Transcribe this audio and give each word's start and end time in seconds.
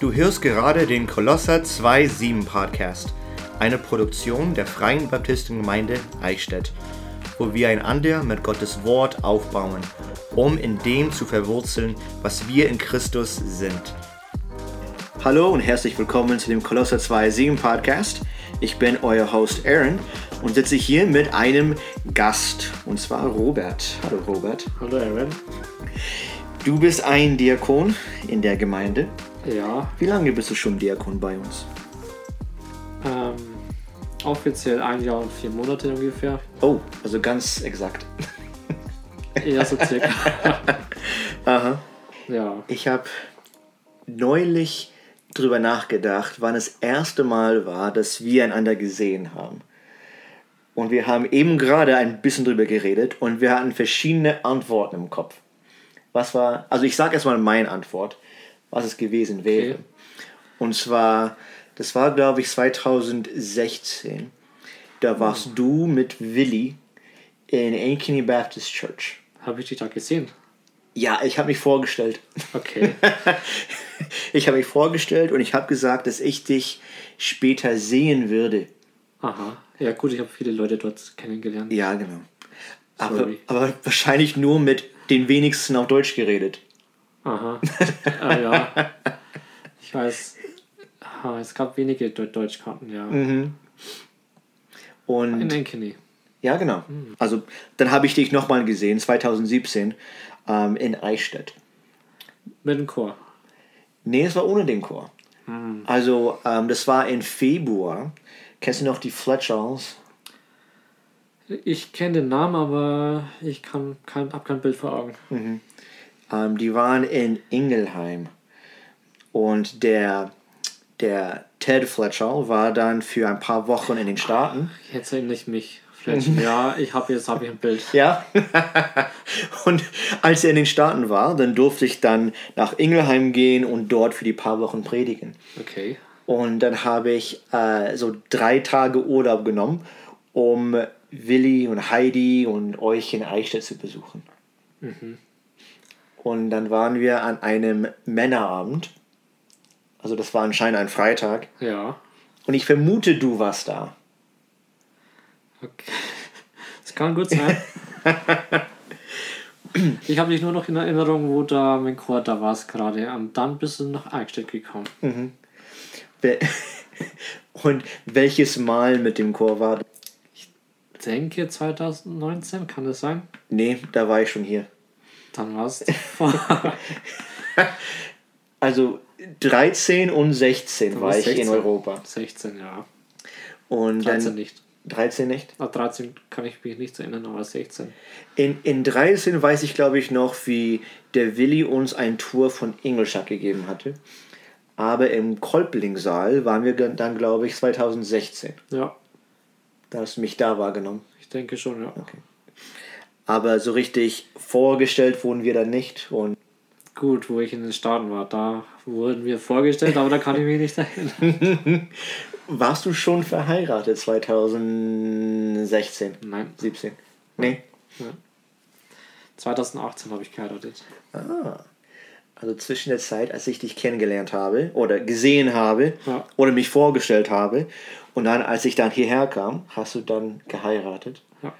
Du 0.00 0.14
hörst 0.14 0.40
gerade 0.40 0.86
den 0.86 1.06
Kolosser 1.06 1.56
2.7 1.56 2.46
Podcast, 2.46 3.12
eine 3.58 3.76
Produktion 3.76 4.54
der 4.54 4.64
Freien 4.64 5.10
Baptistengemeinde 5.10 6.00
Eichstätt, 6.22 6.72
wo 7.38 7.52
wir 7.52 7.68
einander 7.68 8.22
mit 8.22 8.42
Gottes 8.42 8.82
Wort 8.82 9.22
aufbauen, 9.22 9.82
um 10.34 10.56
in 10.56 10.78
dem 10.78 11.12
zu 11.12 11.26
verwurzeln, 11.26 11.96
was 12.22 12.48
wir 12.48 12.70
in 12.70 12.78
Christus 12.78 13.36
sind. 13.44 13.94
Hallo 15.22 15.50
und 15.50 15.60
herzlich 15.60 15.98
willkommen 15.98 16.38
zu 16.38 16.48
dem 16.48 16.62
Kolosser 16.62 16.96
2.7 16.96 17.56
Podcast. 17.56 18.22
Ich 18.60 18.78
bin 18.78 18.96
euer 19.02 19.30
Host 19.30 19.66
Aaron 19.66 19.98
und 20.40 20.54
sitze 20.54 20.76
hier 20.76 21.04
mit 21.04 21.34
einem 21.34 21.74
Gast, 22.14 22.70
und 22.86 22.98
zwar 22.98 23.26
Robert. 23.26 23.84
Hallo 24.02 24.22
Robert. 24.26 24.64
Hallo 24.80 24.96
Aaron. 24.96 25.28
Du 26.64 26.78
bist 26.78 27.04
ein 27.04 27.36
Diakon 27.36 27.94
in 28.28 28.40
der 28.40 28.56
Gemeinde. 28.56 29.06
Ja, 29.46 29.88
Wie 29.98 30.06
lange 30.06 30.32
bist 30.32 30.50
du 30.50 30.54
schon 30.54 30.78
Diakon 30.78 31.18
bei 31.18 31.36
uns? 31.36 31.64
ähm, 33.04 33.34
offiziell 34.24 34.82
ein 34.82 35.02
Jahr 35.02 35.20
und 35.20 35.32
vier 35.32 35.48
Monate 35.50 35.88
ungefähr. 35.88 36.38
Oh, 36.60 36.80
also 37.02 37.20
ganz 37.20 37.62
exakt. 37.62 38.04
Ja, 39.44 39.64
so 39.64 39.76
circa. 39.78 40.10
Aha. 41.44 41.78
ja, 42.26 42.62
Ich 42.66 42.88
habe 42.88 43.04
neulich 44.06 44.92
drüber 45.34 45.60
nachgedacht, 45.60 46.40
wann 46.40 46.54
das 46.54 46.78
erste 46.80 47.22
Mal 47.22 47.64
war, 47.64 47.92
dass 47.92 48.24
wir 48.24 48.42
einander 48.44 48.74
gesehen 48.74 49.32
haben. 49.34 49.60
Und 50.74 50.90
wir 50.90 51.06
haben 51.06 51.26
eben 51.30 51.58
gerade 51.58 51.96
ein 51.96 52.20
bisschen 52.20 52.44
drüber 52.44 52.66
geredet 52.66 53.16
und 53.22 53.40
wir 53.40 53.52
hatten 53.54 53.70
verschiedene 53.72 54.44
Antworten 54.44 54.96
im 54.96 55.10
Kopf. 55.10 55.36
Was 56.12 56.34
war, 56.34 56.66
also 56.68 56.84
ich 56.84 56.96
sage 56.96 57.14
erstmal 57.14 57.38
meine 57.38 57.70
Antwort, 57.70 58.18
was 58.70 58.84
es 58.84 58.96
gewesen 58.96 59.44
wäre. 59.44 59.74
Okay. 59.74 59.84
Und 60.58 60.74
zwar, 60.74 61.36
das 61.74 61.94
war 61.94 62.14
glaube 62.14 62.40
ich 62.40 62.48
2016. 62.48 64.30
Da 65.00 65.18
warst 65.18 65.50
du 65.54 65.86
mit 65.86 66.16
Willi 66.20 66.74
in 67.46 67.74
Ankeny 67.74 68.22
Baptist 68.22 68.72
Church. 68.72 69.18
habe 69.40 69.60
ich 69.60 69.68
dich 69.68 69.78
da 69.78 69.86
gesehen? 69.88 70.28
Ja, 70.94 71.20
ich 71.24 71.38
habe 71.38 71.48
mich 71.48 71.58
vorgestellt. 71.58 72.20
Okay. 72.52 72.94
ich 74.32 74.46
habe 74.48 74.58
mich 74.58 74.66
vorgestellt 74.66 75.32
und 75.32 75.40
ich 75.40 75.54
habe 75.54 75.66
gesagt, 75.66 76.06
dass 76.06 76.20
ich 76.20 76.44
dich 76.44 76.80
später 77.16 77.78
sehen 77.78 78.28
würde. 78.28 78.66
Aha. 79.20 79.56
Ja, 79.78 79.92
gut, 79.92 80.12
ich 80.12 80.18
habe 80.18 80.28
viele 80.28 80.50
Leute 80.50 80.76
dort 80.76 81.16
kennengelernt. 81.16 81.72
Ja, 81.72 81.94
genau. 81.94 82.20
Aber, 82.98 83.30
aber 83.46 83.72
wahrscheinlich 83.82 84.36
nur 84.36 84.60
mit 84.60 84.84
den 85.08 85.28
wenigsten 85.28 85.76
auf 85.76 85.86
Deutsch 85.86 86.14
geredet. 86.14 86.60
Aha. 87.24 87.60
ah, 88.20 88.38
ja. 88.38 88.90
Ich 89.80 89.94
weiß. 89.94 90.36
Ah, 91.22 91.38
es 91.40 91.54
gab 91.54 91.76
wenige 91.76 92.06
Deu- 92.10 92.26
Deutschkarten, 92.26 92.90
ja. 92.92 93.04
Mhm. 93.04 93.54
Und 95.06 95.40
In 95.40 95.52
Ankeny. 95.52 95.96
ja, 96.42 96.56
genau. 96.56 96.84
Also 97.18 97.42
dann 97.76 97.90
habe 97.90 98.06
ich 98.06 98.14
dich 98.14 98.32
nochmal 98.32 98.64
gesehen, 98.64 98.98
2017, 99.00 99.94
ähm, 100.46 100.76
in 100.76 100.94
Eichstätt. 100.94 101.54
Mit 102.62 102.78
dem 102.78 102.86
Chor. 102.86 103.16
Nee, 104.04 104.24
es 104.24 104.36
war 104.36 104.46
ohne 104.46 104.64
den 104.64 104.80
Chor. 104.80 105.10
Also 105.86 106.38
ähm, 106.44 106.68
das 106.68 106.86
war 106.86 107.08
im 107.08 107.22
Februar. 107.22 108.12
Kennst 108.60 108.82
du 108.82 108.84
noch 108.84 108.98
die 108.98 109.10
Fletchers? 109.10 109.96
Ich 111.64 111.92
kenne 111.92 112.12
den 112.20 112.28
Namen, 112.28 112.54
aber 112.54 113.24
ich 113.40 113.60
kann 113.62 113.96
kein, 114.06 114.32
hab 114.32 114.44
kein 114.44 114.60
Bild 114.60 114.76
vor 114.76 114.92
Augen. 114.92 115.60
Ähm, 116.32 116.58
die 116.58 116.74
waren 116.74 117.04
in 117.04 117.40
Ingelheim. 117.50 118.28
Und 119.32 119.82
der, 119.82 120.32
der 121.00 121.44
Ted 121.60 121.88
Fletcher 121.88 122.48
war 122.48 122.72
dann 122.72 123.02
für 123.02 123.28
ein 123.28 123.40
paar 123.40 123.68
Wochen 123.68 123.96
in 123.96 124.06
den 124.06 124.16
Staaten. 124.16 124.70
Jetzt 124.92 125.12
erinnere 125.12 125.34
ich 125.34 125.46
mich. 125.46 125.82
Ja, 126.42 126.76
ich 126.78 126.94
habe 126.94 127.12
jetzt 127.12 127.28
hab 127.28 127.42
ich 127.42 127.50
ein 127.50 127.58
Bild. 127.58 127.82
Ja. 127.92 128.24
und 129.66 129.84
als 130.22 130.42
er 130.44 130.50
in 130.50 130.56
den 130.56 130.64
Staaten 130.64 131.10
war, 131.10 131.36
dann 131.36 131.54
durfte 131.54 131.84
ich 131.84 132.00
dann 132.00 132.32
nach 132.56 132.78
Ingelheim 132.78 133.32
gehen 133.32 133.66
und 133.66 133.88
dort 133.88 134.14
für 134.14 134.24
die 134.24 134.32
paar 134.32 134.60
Wochen 134.60 134.82
predigen. 134.82 135.34
Okay. 135.60 135.98
Und 136.24 136.60
dann 136.60 136.84
habe 136.84 137.10
ich 137.10 137.42
äh, 137.52 137.96
so 137.96 138.16
drei 138.30 138.60
Tage 138.60 139.04
Urlaub 139.04 139.44
genommen, 139.44 139.84
um 140.32 140.74
Willi 141.10 141.68
und 141.68 141.90
Heidi 141.90 142.46
und 142.46 142.80
euch 142.80 143.12
in 143.12 143.22
Eichstätt 143.22 143.64
zu 143.64 143.76
besuchen. 143.76 144.22
Und 146.22 146.50
dann 146.50 146.70
waren 146.70 147.00
wir 147.00 147.22
an 147.22 147.42
einem 147.42 147.88
Männerabend. 148.04 148.90
Also 149.98 150.16
das 150.16 150.32
war 150.34 150.42
anscheinend 150.44 150.78
ein 150.78 150.88
Freitag. 150.88 151.48
Ja. 151.60 151.96
Und 152.46 152.54
ich 152.54 152.64
vermute, 152.66 153.16
du 153.18 153.38
warst 153.38 153.68
da. 153.68 153.94
Okay. 155.62 155.90
Das 156.82 156.94
kann 156.94 157.14
gut 157.14 157.30
sein. 157.30 157.56
ich 160.08 160.18
habe 160.18 160.30
dich 160.30 160.42
nur 160.42 160.52
noch 160.52 160.68
in 160.68 160.76
Erinnerung, 160.76 161.28
wo 161.28 161.42
da 161.42 161.76
mein 161.78 161.96
Chor 161.96 162.20
da 162.22 162.40
warst 162.40 162.68
gerade. 162.68 163.10
Und 163.12 163.36
dann 163.36 163.58
bist 163.58 163.80
du 163.80 163.88
nach 163.88 164.12
Eichstätt 164.12 164.48
gekommen. 164.48 164.86
Wel- 166.22 166.38
Und 167.62 167.84
welches 168.06 168.56
Mal 168.58 168.98
mit 168.98 169.18
dem 169.18 169.32
Chor 169.32 169.60
war? 169.60 169.80
Ich 170.34 170.48
denke 171.04 171.48
2019, 171.48 172.66
kann 172.66 172.84
das 172.84 173.00
sein? 173.00 173.22
Nee, 173.48 173.78
da 173.92 174.08
war 174.08 174.22
ich 174.22 174.30
schon 174.30 174.44
hier. 174.44 174.66
Dann 175.32 175.70
vor. 176.14 176.32
Also 178.60 179.00
13 179.40 180.10
und 180.10 180.34
16 180.34 180.94
Du 180.94 181.00
war 181.00 181.18
ich 181.18 181.26
in 181.26 181.36
16. 181.36 181.48
Europa. 181.48 182.02
16, 182.04 182.58
ja. 182.58 182.84
Und 183.68 184.04
13 184.04 184.24
dann 184.26 184.34
nicht. 184.34 184.62
13 184.86 185.28
nicht? 185.28 185.54
Ah, 185.58 185.66
13 185.66 186.14
kann 186.30 186.44
ich 186.44 186.62
mich 186.64 186.78
nicht 186.78 186.98
erinnern, 186.98 187.26
aber 187.26 187.44
16. 187.44 187.92
In, 188.36 188.58
in 188.62 188.84
13 188.84 189.40
weiß 189.40 189.62
ich, 189.62 189.74
glaube 189.74 189.98
ich, 189.98 190.10
noch, 190.10 190.46
wie 190.46 190.80
der 191.14 191.36
Willi 191.36 191.64
uns 191.64 191.94
ein 191.94 192.18
Tour 192.18 192.50
von 192.50 192.74
Ingolstadt 192.82 193.26
gegeben 193.26 193.66
hatte. 193.66 193.94
Aber 194.76 195.10
im 195.10 195.40
Kolpling-Saal 195.40 196.44
waren 196.44 196.64
wir 196.64 196.74
dann, 196.74 197.18
glaube 197.18 197.46
ich, 197.46 197.54
2016. 197.54 198.54
Ja, 198.70 198.96
Da 199.90 200.00
hast 200.00 200.16
du 200.16 200.22
mich 200.22 200.36
da 200.36 200.58
wahrgenommen. 200.58 201.02
ich 201.20 201.28
denke 201.28 201.56
schon, 201.56 201.82
ja. 201.82 201.92
Aber 203.30 203.60
so 203.60 203.70
richtig 203.70 204.26
vorgestellt 204.36 205.22
wurden 205.22 205.44
wir 205.44 205.54
dann 205.54 205.70
nicht. 205.70 206.10
Und 206.10 206.36
Gut, 206.96 207.30
wo 207.30 207.38
ich 207.40 207.52
in 207.52 207.62
den 207.62 207.72
Staaten 207.72 208.10
war, 208.10 208.28
da 208.28 208.64
wurden 208.84 209.24
wir 209.24 209.38
vorgestellt, 209.38 209.96
aber 209.96 210.10
da 210.10 210.18
kann 210.18 210.34
ich 210.34 210.42
mich 210.42 210.60
nicht 210.60 210.76
erinnern. 210.76 211.86
warst 212.48 212.84
du 212.84 212.92
schon 212.92 213.22
verheiratet 213.22 213.96
2016? 213.98 216.16
Nein, 216.26 216.52
17? 216.56 216.90
Nee. 217.36 217.62
2018 219.36 220.10
habe 220.10 220.22
ich 220.22 220.32
geheiratet. 220.32 220.82
Ah. 221.12 221.60
Also 222.34 222.56
zwischen 222.56 222.88
der 222.90 222.98
Zeit, 222.98 223.32
als 223.32 223.46
ich 223.46 223.60
dich 223.60 223.76
kennengelernt 223.76 224.32
habe 224.32 224.72
oder 224.74 224.98
gesehen 224.98 225.54
habe 225.54 225.92
Ja. 226.04 226.26
oder 226.36 226.50
mich 226.52 226.68
vorgestellt 226.68 227.30
habe 227.30 227.66
und 228.14 228.24
dann, 228.24 228.42
als 228.42 228.64
ich 228.64 228.74
dann 228.74 228.90
hierher 228.90 229.28
kam, 229.28 229.62
hast 229.68 229.94
du 229.94 230.00
dann 230.00 230.40
geheiratet. 230.48 231.22
Ja. 231.42 231.52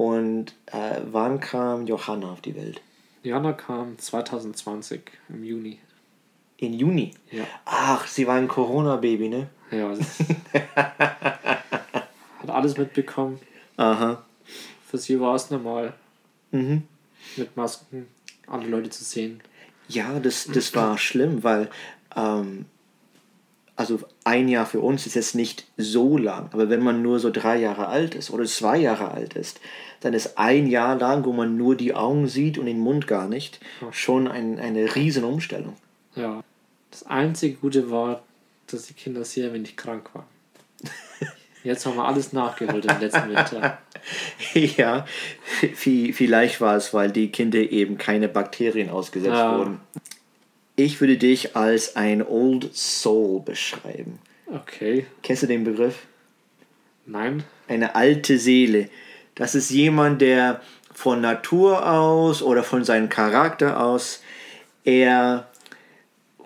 Und 0.00 0.54
äh, 0.72 0.98
wann 1.12 1.40
kam 1.40 1.86
Johanna 1.86 2.32
auf 2.32 2.40
die 2.40 2.56
Welt? 2.56 2.80
Jana 3.22 3.52
kam 3.52 3.98
2020 3.98 5.02
im 5.28 5.44
Juni. 5.44 5.78
In 6.56 6.72
Juni. 6.72 7.10
Ja. 7.30 7.44
Ach, 7.66 8.06
sie 8.06 8.26
war 8.26 8.36
ein 8.36 8.48
Corona-Baby, 8.48 9.28
ne? 9.28 9.50
Ja, 9.70 9.90
hat 12.38 12.48
alles 12.48 12.78
mitbekommen. 12.78 13.40
Aha. 13.76 14.24
Für 14.86 14.96
sie 14.96 15.20
war 15.20 15.34
es 15.34 15.50
normal, 15.50 15.92
Mhm. 16.50 16.84
mit 17.36 17.54
Masken 17.58 18.06
andere 18.46 18.70
Leute 18.70 18.88
zu 18.88 19.04
sehen. 19.04 19.42
Ja, 19.86 20.18
das, 20.18 20.46
das 20.46 20.74
war 20.74 20.96
schlimm, 20.96 21.44
weil 21.44 21.68
ähm, 22.16 22.64
also 23.80 23.98
ein 24.24 24.48
Jahr 24.48 24.66
für 24.66 24.80
uns 24.80 25.06
ist 25.06 25.14
jetzt 25.14 25.34
nicht 25.34 25.64
so 25.78 26.18
lang, 26.18 26.50
aber 26.52 26.68
wenn 26.68 26.82
man 26.82 27.00
nur 27.02 27.18
so 27.18 27.30
drei 27.30 27.56
Jahre 27.58 27.86
alt 27.88 28.14
ist 28.14 28.30
oder 28.30 28.44
zwei 28.44 28.76
Jahre 28.76 29.10
alt 29.10 29.34
ist, 29.34 29.58
dann 30.00 30.12
ist 30.14 30.38
ein 30.38 30.66
Jahr 30.66 30.96
lang, 30.96 31.24
wo 31.24 31.32
man 31.32 31.56
nur 31.56 31.76
die 31.76 31.94
Augen 31.94 32.28
sieht 32.28 32.58
und 32.58 32.66
den 32.66 32.78
Mund 32.78 33.06
gar 33.06 33.26
nicht, 33.26 33.58
schon 33.90 34.28
ein, 34.28 34.58
eine 34.58 34.94
riesen 34.94 35.24
Umstellung. 35.24 35.76
Ja. 36.14 36.42
Das 36.90 37.06
einzige 37.06 37.54
Gute 37.56 37.90
war, 37.90 38.22
dass 38.66 38.86
die 38.86 38.94
Kinder 38.94 39.24
sehr 39.24 39.52
wenig 39.54 39.76
krank 39.76 40.10
waren. 40.14 40.26
Jetzt 41.64 41.84
haben 41.86 41.96
wir 41.96 42.04
alles 42.06 42.32
nachgeholt 42.32 42.84
im 42.86 43.00
letzten 43.00 43.28
Winter. 43.28 43.78
ja, 44.54 45.04
vi- 45.76 46.12
vielleicht 46.12 46.60
war 46.60 46.76
es, 46.76 46.92
weil 46.94 47.10
die 47.10 47.30
Kinder 47.30 47.58
eben 47.58 47.98
keine 47.98 48.28
Bakterien 48.28 48.88
ausgesetzt 48.90 49.34
Ja. 49.36 49.58
wurden. 49.58 49.80
Ich 50.82 50.98
würde 51.02 51.18
dich 51.18 51.56
als 51.56 51.94
ein 51.94 52.26
Old 52.26 52.74
Soul 52.74 53.42
beschreiben. 53.42 54.18
Okay. 54.46 55.04
Kennst 55.22 55.42
du 55.42 55.46
den 55.46 55.62
Begriff? 55.62 56.06
Nein. 57.04 57.44
eine 57.68 57.94
alte 57.94 58.38
Seele. 58.38 58.88
Das 59.34 59.54
ist 59.54 59.68
jemand, 59.68 60.22
der 60.22 60.62
von 60.94 61.20
Natur 61.20 61.86
aus 61.86 62.42
oder 62.42 62.62
von 62.62 62.82
seinem 62.82 63.10
Charakter 63.10 63.78
aus 63.84 64.22
eher 64.82 65.50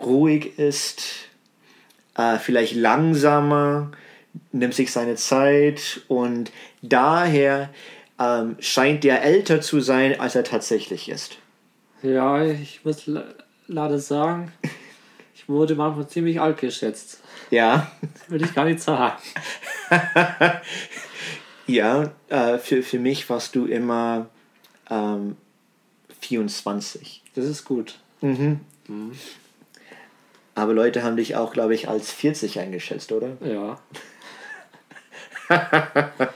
ruhig 0.01 0.59
ist, 0.59 1.29
äh, 2.17 2.37
vielleicht 2.37 2.75
langsamer, 2.75 3.91
nimmt 4.51 4.73
sich 4.73 4.91
seine 4.91 5.15
Zeit 5.15 6.01
und 6.09 6.51
daher 6.81 7.69
ähm, 8.19 8.57
scheint 8.59 9.05
er 9.05 9.23
älter 9.23 9.61
zu 9.61 9.79
sein, 9.79 10.19
als 10.19 10.35
er 10.35 10.43
tatsächlich 10.43 11.07
ist. 11.07 11.37
Ja, 12.03 12.43
ich 12.43 12.83
muss 12.83 13.09
leider 13.67 13.99
sagen, 13.99 14.51
ich 15.33 15.47
wurde 15.47 15.75
manchmal 15.75 16.07
ziemlich 16.07 16.39
alt 16.39 16.59
geschätzt. 16.59 17.21
Ja, 17.51 17.91
Würde 18.27 18.45
ich 18.45 18.53
gar 18.53 18.65
nicht 18.65 18.81
sagen. 18.81 19.17
ja, 21.67 22.11
äh, 22.29 22.57
für, 22.57 22.83
für 22.83 22.99
mich 22.99 23.29
warst 23.29 23.55
du 23.55 23.65
immer 23.65 24.29
ähm, 24.89 25.37
24. 26.21 27.23
Das 27.35 27.45
ist 27.45 27.65
gut. 27.65 27.99
Aber 30.55 30.73
Leute 30.73 31.03
haben 31.03 31.17
dich 31.17 31.35
auch, 31.35 31.53
glaube 31.53 31.75
ich, 31.75 31.89
als 31.89 32.11
40 32.11 32.59
eingeschätzt, 32.59 33.11
oder? 33.11 33.37
Ja. 33.41 33.79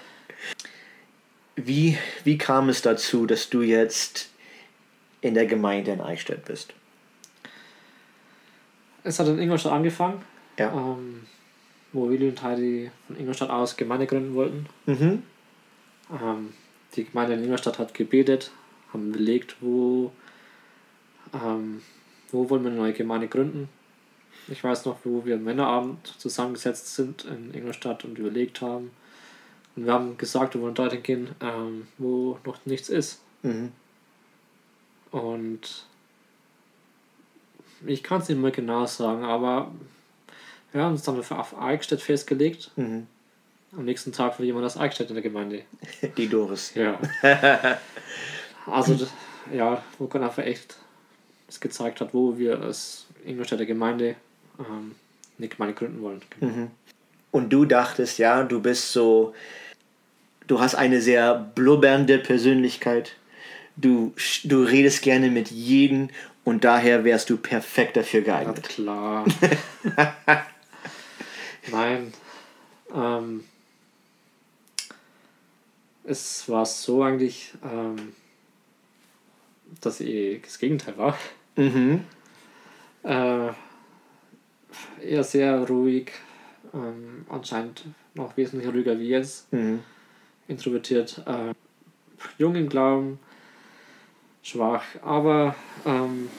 Wie, 1.66 1.98
wie 2.24 2.38
kam 2.38 2.70
es 2.70 2.82
dazu, 2.82 3.26
dass 3.26 3.50
du 3.50 3.62
jetzt 3.62 4.30
in 5.22 5.34
der 5.34 5.46
Gemeinde 5.46 5.92
in 5.92 6.00
Eichstätt 6.00 6.46
bist? 6.46 6.74
Es 9.04 9.20
hat 9.20 9.28
in 9.28 9.40
Ingolstadt 9.40 9.74
angefangen, 9.74 10.22
Ja. 10.58 10.72
ähm, 10.74 11.26
wo 11.94 12.10
Willi 12.10 12.30
und 12.30 12.42
Heidi 12.42 12.92
von 13.08 13.18
Ingolstadt 13.18 13.50
aus 13.50 13.78
Gemeinde 13.78 14.06
gründen 14.08 14.36
wollten. 14.36 14.66
Mhm. 14.86 15.24
Ähm, 16.12 16.54
die 16.96 17.06
Gemeinde 17.06 17.36
in 17.36 17.44
Ingolstadt 17.44 17.80
hat 17.80 17.94
gebetet, 17.94 18.52
haben 18.92 19.10
überlegt, 19.10 19.56
wo, 19.62 20.12
ähm, 21.34 21.82
wo 22.32 22.50
wollen 22.50 22.64
wir 22.64 22.72
eine 22.72 22.80
neue 22.80 22.94
Gemeinde 22.94 23.28
gründen. 23.28 23.70
Ich 24.48 24.64
weiß 24.64 24.86
noch, 24.86 24.98
wo 25.04 25.26
wir 25.26 25.36
am 25.36 25.44
Männerabend 25.44 26.08
zusammengesetzt 26.18 26.96
sind 26.96 27.26
in 27.26 27.54
Ingolstadt 27.54 28.04
und 28.04 28.18
überlegt 28.18 28.62
haben. 28.62 28.92
Und 29.76 29.86
wir 29.86 29.94
haben 29.94 30.18
gesagt, 30.18 30.56
wir 30.56 30.62
wollen 30.62 30.74
dorthin 30.74 31.04
gehen, 31.04 31.30
ähm, 31.42 31.88
wo 31.98 32.40
noch 32.46 32.66
nichts 32.66 32.90
ist. 32.90 33.22
Mhm. 33.44 33.72
Und 35.12 35.86
ich 37.86 38.04
kann 38.04 38.22
es 38.22 38.30
nicht 38.30 38.40
mehr 38.40 38.52
genau 38.52 38.86
sagen, 38.86 39.24
aber 39.24 39.72
wir 40.72 40.84
haben 40.84 40.94
uns 40.94 41.04
dann 41.04 41.22
für 41.24 41.38
auf 41.38 41.60
Eichstätt 41.60 42.02
festgelegt. 42.02 42.72
Mhm. 42.76 43.08
Am 43.76 43.86
nächsten 43.86 44.12
Tag 44.12 44.40
war 44.40 44.46
jemand 44.46 44.66
aus 44.66 44.78
Eichstätt 44.78 45.10
in 45.10 45.16
der 45.16 45.24
Gemeinde. 45.24 45.64
Die 46.18 46.28
Doris. 46.28 46.74
Ja. 46.76 47.00
also, 48.66 49.08
ja, 49.54 49.84
wo 49.98 50.08
Gott 50.08 50.22
einfach 50.22 50.44
echt 50.44 50.78
es 51.48 51.60
gezeigt 51.60 52.02
hat, 52.02 52.14
wo 52.14 52.38
wir 52.38 52.62
als 52.62 53.08
Ingolstädter 53.26 53.66
Gemeinde 53.66 54.16
ähm, 54.60 54.96
eine 55.38 55.48
Gemeinde 55.48 55.76
gründen 55.76 56.02
wollen. 56.02 56.22
Mhm. 56.40 56.72
Und 57.32 57.50
du 57.52 57.66
dachtest, 57.66 58.18
ja, 58.18 58.44
du 58.44 58.62
bist 58.62 58.92
so, 58.92 59.34
du 60.48 60.60
hast 60.60 60.76
eine 60.76 61.02
sehr 61.02 61.36
blubbernde 61.56 62.20
Persönlichkeit. 62.20 63.16
Du, 63.76 64.14
du 64.44 64.64
redest 64.64 65.02
gerne 65.04 65.30
mit 65.30 65.52
jedem 65.52 66.10
und 66.50 66.64
daher 66.64 67.04
wärst 67.04 67.30
du 67.30 67.38
perfekt 67.38 67.96
dafür 67.98 68.22
geeignet. 68.22 68.64
klar. 68.70 69.26
Nein. 71.72 72.14
Ähm, 72.94 73.44
es 76.04 76.50
war 76.50 76.66
so 76.66 77.04
eigentlich, 77.04 77.54
ähm, 77.64 78.14
dass 79.82 80.00
ich 80.00 80.42
das 80.42 80.58
Gegenteil 80.58 80.98
war. 80.98 81.18
Mhm. 81.56 82.04
Äh, 83.04 83.50
eher 85.02 85.24
sehr 85.24 85.60
ruhig, 85.68 86.12
ähm, 86.74 87.26
anscheinend 87.30 87.86
noch 88.16 88.36
wesentlich 88.38 88.68
ruhiger 88.68 88.98
wie 89.00 89.10
jetzt, 89.10 89.52
Mhm. 89.54 89.82
introvertiert, 90.48 91.22
äh, 91.28 91.54
jung 92.38 92.56
im 92.56 92.70
Glauben, 92.70 93.20
schwach, 94.50 94.84
aber 95.04 95.56
ähm, 95.86 96.30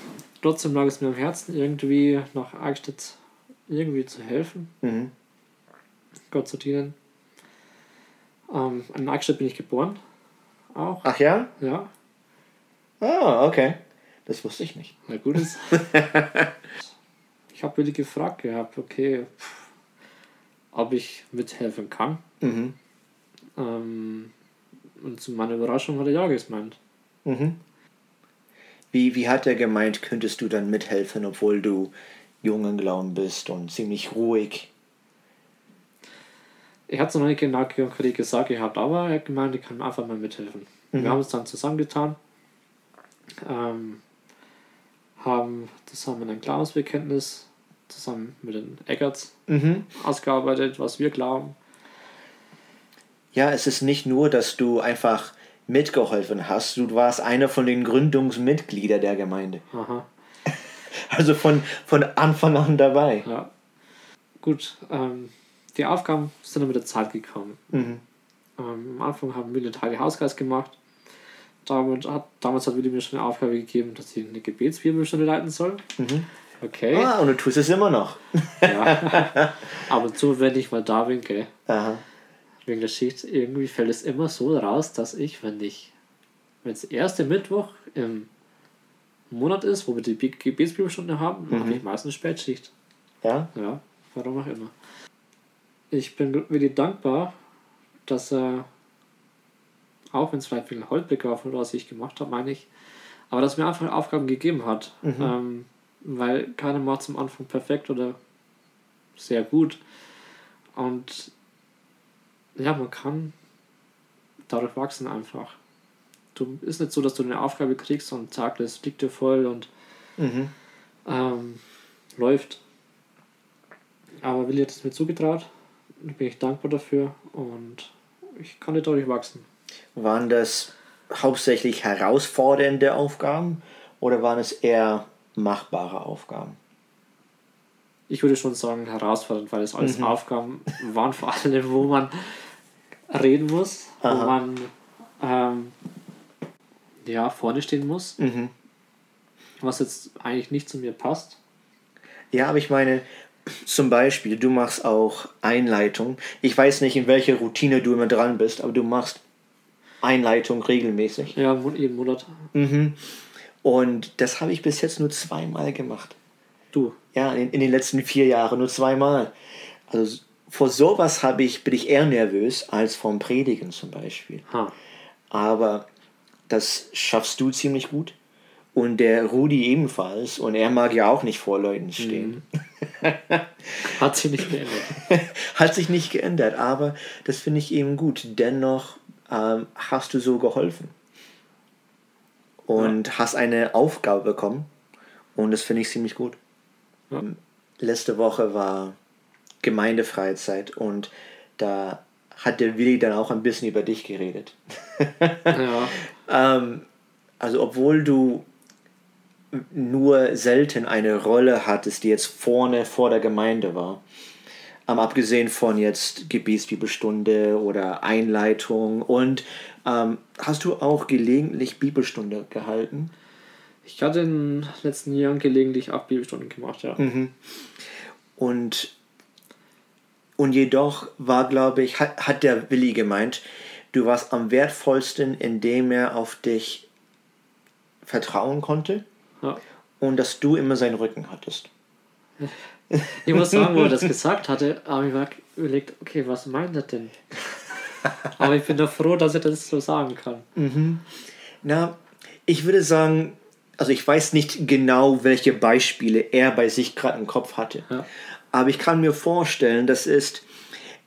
trotzdem 0.42 0.74
lag 0.74 0.84
es 0.86 1.00
mir 1.00 1.08
am 1.08 1.14
Herzen, 1.14 1.56
irgendwie 1.56 2.20
nach 2.34 2.54
Eichstätt 2.54 3.14
irgendwie 3.68 4.04
zu 4.06 4.22
helfen, 4.22 4.68
Mhm. 4.80 5.12
Gott 6.30 6.48
zu 6.48 6.56
dienen. 6.56 6.94
Ähm, 8.52 8.84
in 8.96 9.08
Eichstätt 9.08 9.38
bin 9.38 9.46
ich 9.46 9.54
geboren, 9.54 9.98
auch, 10.74 11.00
Ach 11.04 11.18
ja? 11.18 11.48
ja, 11.60 11.88
Ah, 13.00 13.46
okay. 13.46 13.74
Das 14.26 14.44
wusste 14.44 14.62
ich 14.64 14.76
nicht. 14.76 14.94
na 15.08 15.16
gut 15.16 15.36
ist. 15.36 15.56
ich 17.54 17.64
habe 17.64 17.76
Willi 17.78 17.92
gefragt 17.92 18.42
gehabt, 18.42 18.76
okay, 18.78 19.26
pff, 19.38 19.66
ob 20.72 20.92
ich 20.92 21.24
mithelfen 21.32 21.88
kann. 21.88 22.18
Mhm. 22.40 22.74
Ähm, 23.56 24.32
und 25.02 25.20
zu 25.20 25.32
meiner 25.32 25.54
Überraschung 25.54 25.98
hat 25.98 26.06
er 26.06 26.12
ja 26.12 26.26
gemeint. 26.26 26.76
Mhm. 27.24 27.56
Wie, 28.92 29.14
wie 29.14 29.28
hat 29.28 29.46
er 29.46 29.54
gemeint, 29.54 30.02
könntest 30.02 30.40
du 30.40 30.48
dann 30.48 30.70
mithelfen, 30.70 31.24
obwohl 31.24 31.62
du 31.62 31.92
jung 32.42 32.64
im 32.64 32.78
Glauben 32.78 33.14
bist 33.14 33.50
und 33.50 33.70
ziemlich 33.70 34.12
ruhig? 34.14 34.68
Er 36.88 36.98
hat 37.00 37.10
es 37.10 37.14
noch 37.14 37.26
nicht 37.26 37.38
genau 37.38 37.64
konkret 37.66 38.16
gesagt 38.16 38.48
gehabt, 38.48 38.76
aber 38.76 39.08
er 39.08 39.16
hat 39.16 39.26
gemeint, 39.26 39.54
ich 39.54 39.62
kann 39.62 39.80
einfach 39.80 40.06
mal 40.06 40.16
mithelfen. 40.16 40.66
Mhm. 40.90 41.02
Wir 41.02 41.10
haben 41.10 41.18
uns 41.18 41.28
dann 41.28 41.46
zusammengetan, 41.46 42.16
ähm, 43.48 44.00
haben 45.24 45.68
zusammen 45.86 46.28
ein 46.30 46.40
Glaubensbekenntnis 46.40 47.46
zusammen 47.86 48.34
mit 48.42 48.54
den 48.54 48.78
Eckerts 48.86 49.32
Mhm. 49.46 49.84
ausgearbeitet, 50.02 50.80
was 50.80 50.98
wir 50.98 51.10
glauben. 51.10 51.54
Ja, 53.32 53.52
es 53.52 53.68
ist 53.68 53.82
nicht 53.82 54.06
nur, 54.06 54.28
dass 54.28 54.56
du 54.56 54.80
einfach 54.80 55.32
mitgeholfen 55.70 56.48
hast, 56.48 56.76
du 56.76 56.94
warst 56.94 57.20
einer 57.20 57.48
von 57.48 57.66
den 57.66 57.84
Gründungsmitgliedern 57.84 59.00
der 59.00 59.16
Gemeinde. 59.16 59.60
Aha, 59.72 60.04
Also 61.10 61.34
von, 61.34 61.62
von 61.86 62.02
Anfang 62.02 62.56
an 62.56 62.76
dabei. 62.76 63.22
ja. 63.26 63.50
Gut, 64.42 64.76
ähm, 64.90 65.28
die 65.76 65.84
Aufgaben 65.84 66.32
sind 66.42 66.62
dann 66.62 66.68
mit 66.68 66.76
der 66.76 66.84
Zeit 66.84 67.12
gekommen. 67.12 67.58
Mhm. 67.68 68.00
Ähm, 68.58 68.96
am 68.98 69.02
Anfang 69.02 69.34
haben 69.34 69.54
Willi 69.54 69.66
und 69.66 69.80
Heidi 69.82 69.96
Hausgeist 69.96 70.36
gemacht. 70.36 70.70
Damals 71.66 72.06
hat, 72.08 72.26
damals 72.40 72.66
hat 72.66 72.74
Willi 72.76 72.88
mir 72.88 73.02
schon 73.02 73.18
eine 73.18 73.28
Aufgabe 73.28 73.52
gegeben, 73.52 73.94
dass 73.94 74.16
ich 74.16 74.26
eine 74.26 74.40
Gebetsbibelstunde 74.40 75.26
leiten 75.26 75.50
soll. 75.50 75.76
Mhm. 75.98 76.24
Okay. 76.62 76.96
Ah, 76.96 77.18
und 77.20 77.28
du 77.28 77.36
tust 77.36 77.56
es 77.58 77.68
immer 77.68 77.90
noch. 77.90 78.16
Ja. 78.60 79.52
Aber 79.88 80.12
zu, 80.12 80.40
wenn 80.40 80.56
ich 80.56 80.70
mal 80.72 80.82
da 80.82 81.04
bin, 81.04 81.20
gell, 81.20 81.46
Aha. 81.66 81.96
Wegen 82.70 82.80
der 82.80 82.88
Schicht, 82.88 83.24
irgendwie 83.24 83.68
fällt 83.68 83.90
es 83.90 84.02
immer 84.02 84.28
so 84.28 84.56
raus, 84.56 84.92
dass 84.92 85.14
ich, 85.14 85.42
wenn 85.42 85.60
ich, 85.60 85.92
wenn 86.64 86.72
es 86.72 86.84
erste 86.84 87.24
Mittwoch 87.24 87.68
im 87.94 88.28
Monat 89.30 89.64
ist, 89.64 89.86
wo 89.86 89.94
wir 89.94 90.02
die 90.02 90.14
Be- 90.14 90.30
Gebetsbibelstunde 90.30 91.20
haben, 91.20 91.48
dann 91.50 91.60
habe 91.60 91.74
ich 91.74 91.82
meistens 91.82 92.14
Spätschicht. 92.14 92.72
Ja? 93.22 93.48
Ja, 93.54 93.80
warum 94.14 94.38
auch 94.38 94.46
immer. 94.46 94.70
Ich 95.90 96.16
bin 96.16 96.32
wirklich 96.32 96.74
dankbar, 96.74 97.32
dass 98.06 98.32
er, 98.32 98.64
auch 100.12 100.32
wenn 100.32 100.38
es 100.38 100.46
vielleicht 100.46 100.68
viel 100.68 100.88
Holzblick 100.88 101.24
war, 101.24 101.36
von 101.36 101.52
was 101.52 101.74
ich 101.74 101.88
gemacht 101.88 102.20
habe, 102.20 102.30
meine 102.30 102.50
ich, 102.52 102.66
aber 103.28 103.40
dass 103.40 103.58
er 103.58 103.64
mir 103.64 103.68
einfach 103.68 103.90
Aufgaben 103.92 104.26
gegeben 104.26 104.64
hat. 104.66 104.92
Ähm, 105.20 105.66
weil 106.02 106.48
keiner 106.56 106.78
macht 106.78 107.08
am 107.08 107.16
Anfang 107.18 107.46
perfekt 107.46 107.90
oder 107.90 108.14
sehr 109.16 109.42
gut. 109.42 109.78
Und 110.74 111.30
ja, 112.56 112.72
man 112.74 112.90
kann 112.90 113.32
dadurch 114.48 114.76
wachsen 114.76 115.06
einfach. 115.06 115.54
Du 116.34 116.58
ist 116.62 116.80
nicht 116.80 116.92
so, 116.92 117.00
dass 117.02 117.14
du 117.14 117.22
eine 117.22 117.40
Aufgabe 117.40 117.74
kriegst 117.76 118.12
und 118.12 118.32
zack, 118.32 118.58
das 118.58 118.82
liegt 118.82 119.02
dir 119.02 119.10
voll 119.10 119.46
und 119.46 119.68
Mhm. 120.16 120.50
ähm, 121.06 121.60
läuft. 122.16 122.60
Aber 124.22 124.48
Willi 124.48 124.62
hat 124.62 124.70
es 124.70 124.84
mir 124.84 124.90
zugetraut. 124.90 125.46
Da 126.02 126.12
bin 126.12 126.26
ich 126.26 126.38
dankbar 126.38 126.70
dafür 126.70 127.14
und 127.32 127.90
ich 128.38 128.58
kann 128.60 128.74
dadurch 128.74 129.06
wachsen. 129.08 129.44
Waren 129.94 130.28
das 130.28 130.72
hauptsächlich 131.14 131.84
herausfordernde 131.84 132.94
Aufgaben 132.94 133.62
oder 134.00 134.22
waren 134.22 134.38
es 134.38 134.52
eher 134.52 135.06
machbare 135.36 136.04
Aufgaben? 136.04 136.56
Ich 138.10 138.22
würde 138.22 138.34
schon 138.36 138.54
sagen 138.56 138.86
herausfordernd, 138.86 139.50
weil 139.52 139.62
es 139.62 139.74
alles 139.74 140.02
Aufgaben 140.02 140.60
waren, 140.92 141.12
vor 141.12 141.32
allem 141.32 141.70
wo 141.70 141.84
man 141.84 142.10
reden 143.08 143.46
muss, 143.46 143.86
Aha. 144.02 144.20
wo 144.20 144.26
man 144.26 144.60
ähm, 145.22 145.72
ja, 147.06 147.30
vorne 147.30 147.62
stehen 147.62 147.86
muss, 147.86 148.18
Mhm. 148.18 148.48
was 149.60 149.78
jetzt 149.78 150.10
eigentlich 150.22 150.50
nicht 150.50 150.68
zu 150.68 150.78
mir 150.78 150.90
passt. 150.92 151.38
Ja, 152.32 152.48
aber 152.48 152.58
ich 152.58 152.68
meine, 152.68 153.00
zum 153.64 153.90
Beispiel, 153.90 154.36
du 154.36 154.50
machst 154.50 154.84
auch 154.84 155.28
Einleitung. 155.40 156.18
Ich 156.42 156.56
weiß 156.58 156.80
nicht, 156.80 156.96
in 156.96 157.06
welcher 157.06 157.36
Routine 157.36 157.80
du 157.80 157.92
immer 157.92 158.06
dran 158.08 158.38
bist, 158.38 158.60
aber 158.60 158.72
du 158.72 158.82
machst 158.82 159.20
Einleitung 160.02 160.62
regelmäßig. 160.62 161.36
Ja, 161.36 161.54
jeden 161.76 161.94
Monat. 161.96 162.26
Mhm. 162.54 162.94
Und 163.62 164.20
das 164.20 164.40
habe 164.40 164.52
ich 164.52 164.62
bis 164.62 164.80
jetzt 164.80 164.98
nur 164.98 165.10
zweimal 165.10 165.72
gemacht. 165.72 166.14
Du, 166.72 166.92
Ja, 167.14 167.32
in, 167.32 167.50
in 167.50 167.60
den 167.60 167.70
letzten 167.70 168.02
vier 168.02 168.26
Jahren 168.26 168.58
nur 168.58 168.68
zweimal. 168.68 169.32
Also 169.88 170.18
vor 170.48 170.68
sowas 170.68 171.22
habe 171.22 171.44
ich, 171.44 171.64
bin 171.64 171.74
ich 171.74 171.88
eher 171.88 172.06
nervös 172.06 172.68
als 172.68 172.96
vom 172.96 173.18
Predigen 173.18 173.70
zum 173.70 173.90
Beispiel. 173.90 174.42
Ha. 174.52 174.72
Aber 175.28 175.86
das 176.48 176.88
schaffst 176.92 177.40
du 177.40 177.50
ziemlich 177.50 177.90
gut. 177.90 178.14
Und 178.74 178.98
der 178.98 179.26
Rudi 179.26 179.66
ebenfalls. 179.66 180.38
Und 180.38 180.54
er 180.54 180.70
mag 180.70 180.92
ja 180.92 181.08
auch 181.08 181.22
nicht 181.22 181.38
vor 181.38 181.58
Leuten 181.58 181.92
stehen. 181.92 182.42
Hat 184.00 184.16
sich 184.16 184.30
nicht 184.30 184.50
geändert. 184.50 184.72
Hat 185.54 185.74
sich 185.74 185.88
nicht 185.88 186.12
geändert, 186.12 186.54
aber 186.56 186.94
das 187.24 187.40
finde 187.40 187.58
ich 187.58 187.72
eben 187.72 187.96
gut. 187.96 188.22
Dennoch 188.24 188.96
ähm, 189.30 189.66
hast 189.74 190.14
du 190.14 190.20
so 190.20 190.38
geholfen. 190.38 190.88
Und 192.66 193.18
hast 193.18 193.34
eine 193.34 193.74
Aufgabe 193.74 194.22
bekommen. 194.22 194.66
Und 195.34 195.50
das 195.50 195.62
finde 195.62 195.82
ich 195.82 195.88
ziemlich 195.88 196.14
gut. 196.14 196.36
Letzte 197.78 198.18
Woche 198.18 198.54
war 198.54 198.94
Gemeindefreizeit 199.62 200.76
und 200.76 201.10
da 201.56 202.04
hat 202.36 202.60
der 202.60 202.78
Willi 202.78 202.98
dann 202.98 203.12
auch 203.12 203.30
ein 203.30 203.42
bisschen 203.42 203.68
über 203.68 203.82
dich 203.82 204.04
geredet. 204.04 204.54
Ja. 205.44 205.88
Ähm, 206.32 206.82
also 207.40 207.60
obwohl 207.60 208.04
du 208.04 208.44
nur 209.72 210.36
selten 210.36 210.86
eine 210.86 211.16
Rolle 211.16 211.66
hattest, 211.66 212.04
die 212.04 212.08
jetzt 212.08 212.26
vorne 212.26 212.84
vor 212.84 213.10
der 213.10 213.18
Gemeinde 213.18 213.74
war, 213.74 214.00
ähm, 214.86 214.98
abgesehen 214.98 215.48
von 215.48 215.76
jetzt 215.76 216.30
Gebetsbibelstunde 216.30 217.60
oder 217.60 218.04
Einleitung 218.04 219.02
und 219.02 219.44
ähm, 219.86 220.18
hast 220.38 220.64
du 220.64 220.74
auch 220.74 221.06
gelegentlich 221.06 221.78
Bibelstunde 221.78 222.46
gehalten? 222.50 223.10
Ich 223.84 224.02
hatte 224.02 224.20
in 224.20 224.60
den 224.60 224.68
letzten 224.82 225.14
Jahren 225.14 225.38
gelegentlich 225.38 225.90
auch 225.90 226.04
Bibelstunden 226.04 226.48
gemacht, 226.48 226.82
ja. 226.82 226.96
Und, 228.36 228.94
und 230.36 230.52
jedoch 230.52 231.08
war, 231.18 231.48
glaube 231.48 231.82
ich, 231.82 232.00
hat, 232.00 232.26
hat 232.26 232.42
der 232.42 232.70
Willi 232.70 232.92
gemeint, 232.92 233.42
du 233.92 234.06
warst 234.06 234.32
am 234.32 234.50
wertvollsten, 234.50 235.34
indem 235.34 235.92
er 235.92 236.16
auf 236.16 236.36
dich 236.36 236.88
vertrauen 238.04 238.60
konnte 238.60 239.04
ja. 239.42 239.58
und 239.98 240.16
dass 240.16 240.40
du 240.40 240.56
immer 240.56 240.76
seinen 240.76 240.94
Rücken 240.94 241.30
hattest. 241.30 241.68
Ich 243.24 243.34
muss 243.34 243.50
sagen, 243.50 243.74
wo 243.76 243.82
er 243.82 243.88
das 243.88 244.00
gesagt 244.08 244.48
hatte, 244.48 244.82
habe 244.86 245.08
ich 245.08 245.58
überlegt, 245.58 245.94
okay, 246.00 246.26
was 246.26 246.46
meint 246.46 246.74
er 246.74 246.82
denn? 246.82 247.10
Aber 248.38 248.56
ich 248.56 248.64
bin 248.64 248.76
doch 248.76 248.90
froh, 248.90 249.16
dass 249.16 249.34
er 249.34 249.40
das 249.40 249.68
so 249.68 249.78
sagen 249.78 250.14
kann. 250.14 250.42
Na, 251.62 251.96
ich 252.46 252.64
würde 252.64 252.82
sagen, 252.82 253.34
also 253.80 253.92
ich 253.92 254.06
weiß 254.06 254.34
nicht 254.34 254.68
genau, 254.68 255.24
welche 255.24 255.54
Beispiele 255.54 256.20
er 256.20 256.50
bei 256.50 256.68
sich 256.68 256.96
gerade 256.96 257.18
im 257.18 257.26
Kopf 257.26 257.56
hatte. 257.56 257.82
Ja. 257.88 258.04
Aber 258.52 258.68
ich 258.68 258.78
kann 258.78 259.00
mir 259.00 259.14
vorstellen, 259.14 259.86
das 259.86 260.06
ist, 260.06 260.42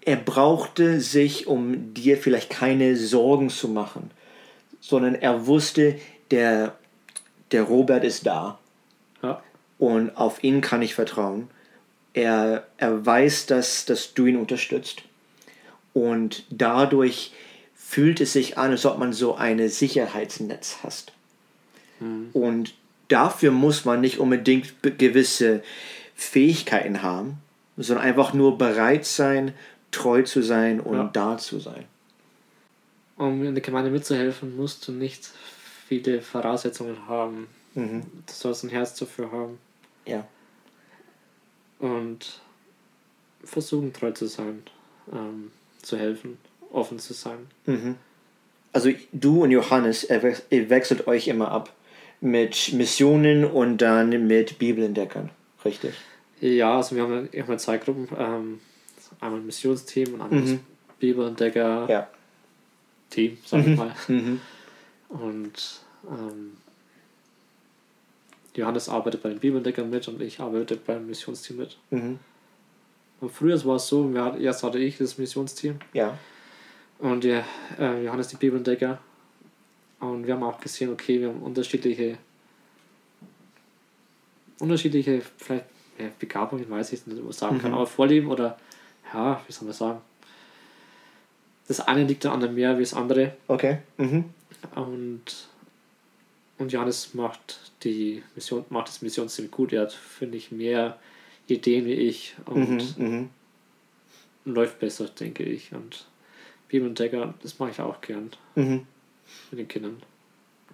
er 0.03 0.15
brauchte 0.15 0.99
sich, 0.99 1.45
um 1.45 1.93
dir 1.93 2.17
vielleicht 2.17 2.49
keine 2.49 2.95
Sorgen 2.95 3.51
zu 3.51 3.67
machen, 3.67 4.09
sondern 4.81 5.13
er 5.13 5.45
wusste, 5.45 5.99
der, 6.31 6.75
der 7.51 7.61
Robert 7.61 8.03
ist 8.03 8.25
da 8.25 8.57
Ja. 9.21 9.43
und 9.77 10.17
auf 10.17 10.43
ihn 10.43 10.61
kann 10.61 10.81
ich 10.81 10.95
vertrauen. 10.95 11.51
Er, 12.15 12.65
er 12.77 13.05
weiß, 13.05 13.45
dass, 13.45 13.85
dass 13.85 14.15
du 14.15 14.25
ihn 14.25 14.37
unterstützt. 14.37 15.03
Und 15.93 16.43
dadurch 16.49 17.33
fühlt 17.75 18.19
es 18.19 18.33
sich 18.33 18.57
an, 18.57 18.71
als 18.71 18.83
ob 18.87 18.97
man 18.97 19.13
so 19.13 19.35
eine 19.35 19.69
Sicherheitsnetz 19.69 20.77
hast. 20.81 21.13
Und 22.33 22.73
dafür 23.07 23.51
muss 23.51 23.85
man 23.85 24.01
nicht 24.01 24.17
unbedingt 24.19 24.81
be- 24.81 24.91
gewisse 24.91 25.63
Fähigkeiten 26.15 27.01
haben, 27.01 27.37
sondern 27.77 28.05
einfach 28.05 28.33
nur 28.33 28.57
bereit 28.57 29.05
sein, 29.05 29.53
treu 29.91 30.23
zu 30.23 30.41
sein 30.41 30.79
und 30.79 30.95
Ja. 30.97 31.09
da 31.13 31.37
zu 31.37 31.59
sein. 31.59 31.85
Um 33.15 33.43
in 33.45 33.53
der 33.55 33.61
Gemeinde 33.63 33.89
mitzuhelfen, 33.91 34.55
musst 34.57 34.87
du 34.87 34.91
nicht 34.91 35.29
viele 35.87 36.21
Voraussetzungen 36.21 37.07
haben. 37.07 37.47
Mhm. 37.75 38.01
Du 38.25 38.33
sollst 38.33 38.63
ein 38.63 38.69
Herz 38.69 38.95
dafür 38.95 39.31
haben 39.31 39.59
Ja. 40.05 40.27
und 41.79 42.39
versuchen, 43.43 43.93
treu 43.93 44.11
zu 44.11 44.27
sein, 44.27 44.63
ähm, 45.11 45.51
zu 45.81 45.97
helfen, 45.97 46.37
offen 46.71 46.99
zu 46.99 47.13
sein. 47.13 47.47
Also 48.71 48.89
du 49.11 49.43
und 49.43 49.51
Johannes, 49.51 50.07
ihr 50.49 50.69
wechselt 50.69 51.07
euch 51.07 51.27
immer 51.27 51.51
ab 51.51 51.73
mit 52.23 52.71
Missionen 52.71 53.43
und 53.43 53.79
dann 53.79 54.27
mit 54.27 54.57
Bibelentdeckern, 54.57 55.29
richtig? 55.65 55.93
Ja, 56.39 56.77
also 56.77 56.95
wir 56.95 57.03
haben, 57.03 57.27
haben 57.35 57.59
zwei 57.59 57.77
Gruppen. 57.77 58.07
Ähm, 58.17 58.59
einmal 59.19 59.41
ein 59.41 59.45
Missionsteam 59.45 60.13
und 60.13 60.21
ein 60.21 60.31
anderes 60.31 60.59
Bibelentdecker-Team, 60.99 61.87
Ja. 61.89 63.37
sag 63.45 63.67
ich 63.67 63.77
mal. 63.77 63.93
Mhm. 64.07 64.39
Und 65.09 65.81
ähm, 66.09 66.53
Johannes 68.55 68.87
arbeitet 68.87 69.21
bei 69.21 69.29
den 69.29 69.39
Bibelentdeckern 69.39 69.89
mit 69.89 70.07
und 70.07 70.21
ich 70.21 70.39
arbeite 70.39 70.77
beim 70.77 71.05
Missionsteam 71.07 71.57
mit. 71.57 71.77
Mhm. 71.89 72.19
Und 73.19 73.31
früher 73.31 73.63
war 73.65 73.75
es 73.75 73.87
so, 73.87 74.13
wir 74.13 74.23
hatten, 74.23 74.41
erst 74.41 74.63
hatte 74.63 74.79
ich 74.79 74.97
das 74.97 75.17
Missionsteam 75.17 75.79
Ja. 75.91 76.17
und 76.99 77.25
der, 77.25 77.43
äh, 77.79 78.03
Johannes 78.05 78.29
die 78.29 78.37
Bibelentdecker. 78.37 78.99
Und 80.03 80.27
wir 80.27 80.33
haben 80.33 80.43
auch 80.43 80.59
gesehen, 80.59 80.91
okay, 80.91 81.19
wir 81.21 81.29
haben 81.29 81.41
unterschiedliche, 81.41 82.17
unterschiedliche, 84.59 85.21
vielleicht 85.37 85.65
ja, 85.97 86.07
Begabungen, 86.19 86.69
weiß 86.69 86.93
ich 86.93 87.05
nicht, 87.07 87.17
ob 87.19 87.23
man 87.25 87.33
sagen 87.33 87.59
kann, 87.59 87.71
Mhm. 87.71 87.77
aber 87.77 87.87
Vorlieben 87.87 88.29
oder, 88.29 88.57
ja, 89.13 89.41
wie 89.47 89.51
soll 89.51 89.65
man 89.65 89.73
sagen. 89.73 90.01
Das 91.67 91.79
eine 91.79 92.03
liegt 92.03 92.23
der 92.23 92.31
andere 92.33 92.51
mehr 92.51 92.77
wie 92.77 92.81
das 92.83 92.93
andere. 92.93 93.35
Okay. 93.47 93.77
Mhm. 93.97 94.25
Und, 94.75 95.21
und 96.57 96.71
Johannes 96.71 97.13
macht 97.13 97.71
die 97.83 98.23
Mission, 98.35 98.65
macht 98.69 98.87
das 98.89 99.01
Missionsteam 99.01 99.49
gut. 99.51 99.71
Er 99.73 99.83
hat, 99.83 99.93
finde 99.93 100.37
ich, 100.37 100.51
mehr 100.51 100.97
Ideen 101.47 101.85
wie 101.85 101.93
ich 101.93 102.35
und 102.45 102.97
Mhm. 102.97 103.29
Mhm. 104.45 104.53
läuft 104.53 104.79
besser, 104.79 105.05
denke 105.07 105.43
ich. 105.43 105.71
Und 105.73 106.05
Bibelentdecker, 106.67 107.33
das 107.41 107.59
mache 107.59 107.71
ich 107.71 107.79
auch 107.79 108.01
gern 108.01 108.31
Mhm. 108.55 108.85
Mit 109.51 109.59
den 109.59 109.67
Kindern. 109.67 110.01